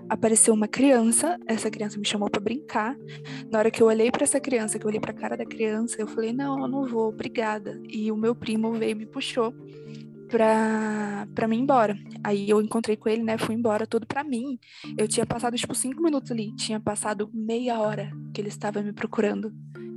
[0.08, 2.96] Apareceu uma criança, essa criança me chamou para brincar.
[3.50, 5.46] Na hora que eu olhei para essa criança, que eu olhei para a cara da
[5.46, 7.80] criança, eu falei: "Não, eu não vou, obrigada".
[7.88, 9.54] E o meu primo veio e me puxou
[10.32, 11.98] pra mim ir embora.
[12.24, 13.36] Aí eu encontrei com ele, né?
[13.36, 14.58] Fui embora, tudo pra mim.
[14.96, 16.54] Eu tinha passado, tipo, cinco minutos ali.
[16.56, 19.52] Tinha passado meia hora que ele estava me procurando.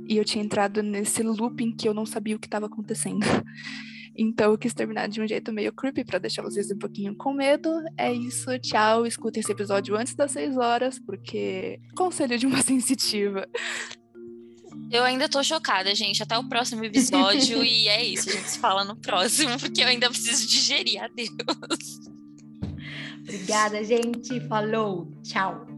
[0.08, 3.20] E eu tinha entrado nesse looping que eu não sabia o que estava acontecendo.
[4.18, 7.34] Então eu quis terminar de um jeito meio creepy para deixar vocês um pouquinho com
[7.34, 7.70] medo.
[7.98, 9.06] É isso, tchau.
[9.06, 13.46] Escutem esse episódio antes das seis horas, porque conselho de uma sensitiva.
[14.90, 16.22] Eu ainda tô chocada, gente.
[16.22, 17.62] Até o próximo episódio.
[17.64, 21.02] e é isso, a gente se fala no próximo, porque eu ainda preciso digerir.
[21.02, 22.00] Adeus.
[23.22, 24.40] Obrigada, gente.
[24.48, 25.10] Falou.
[25.22, 25.75] Tchau.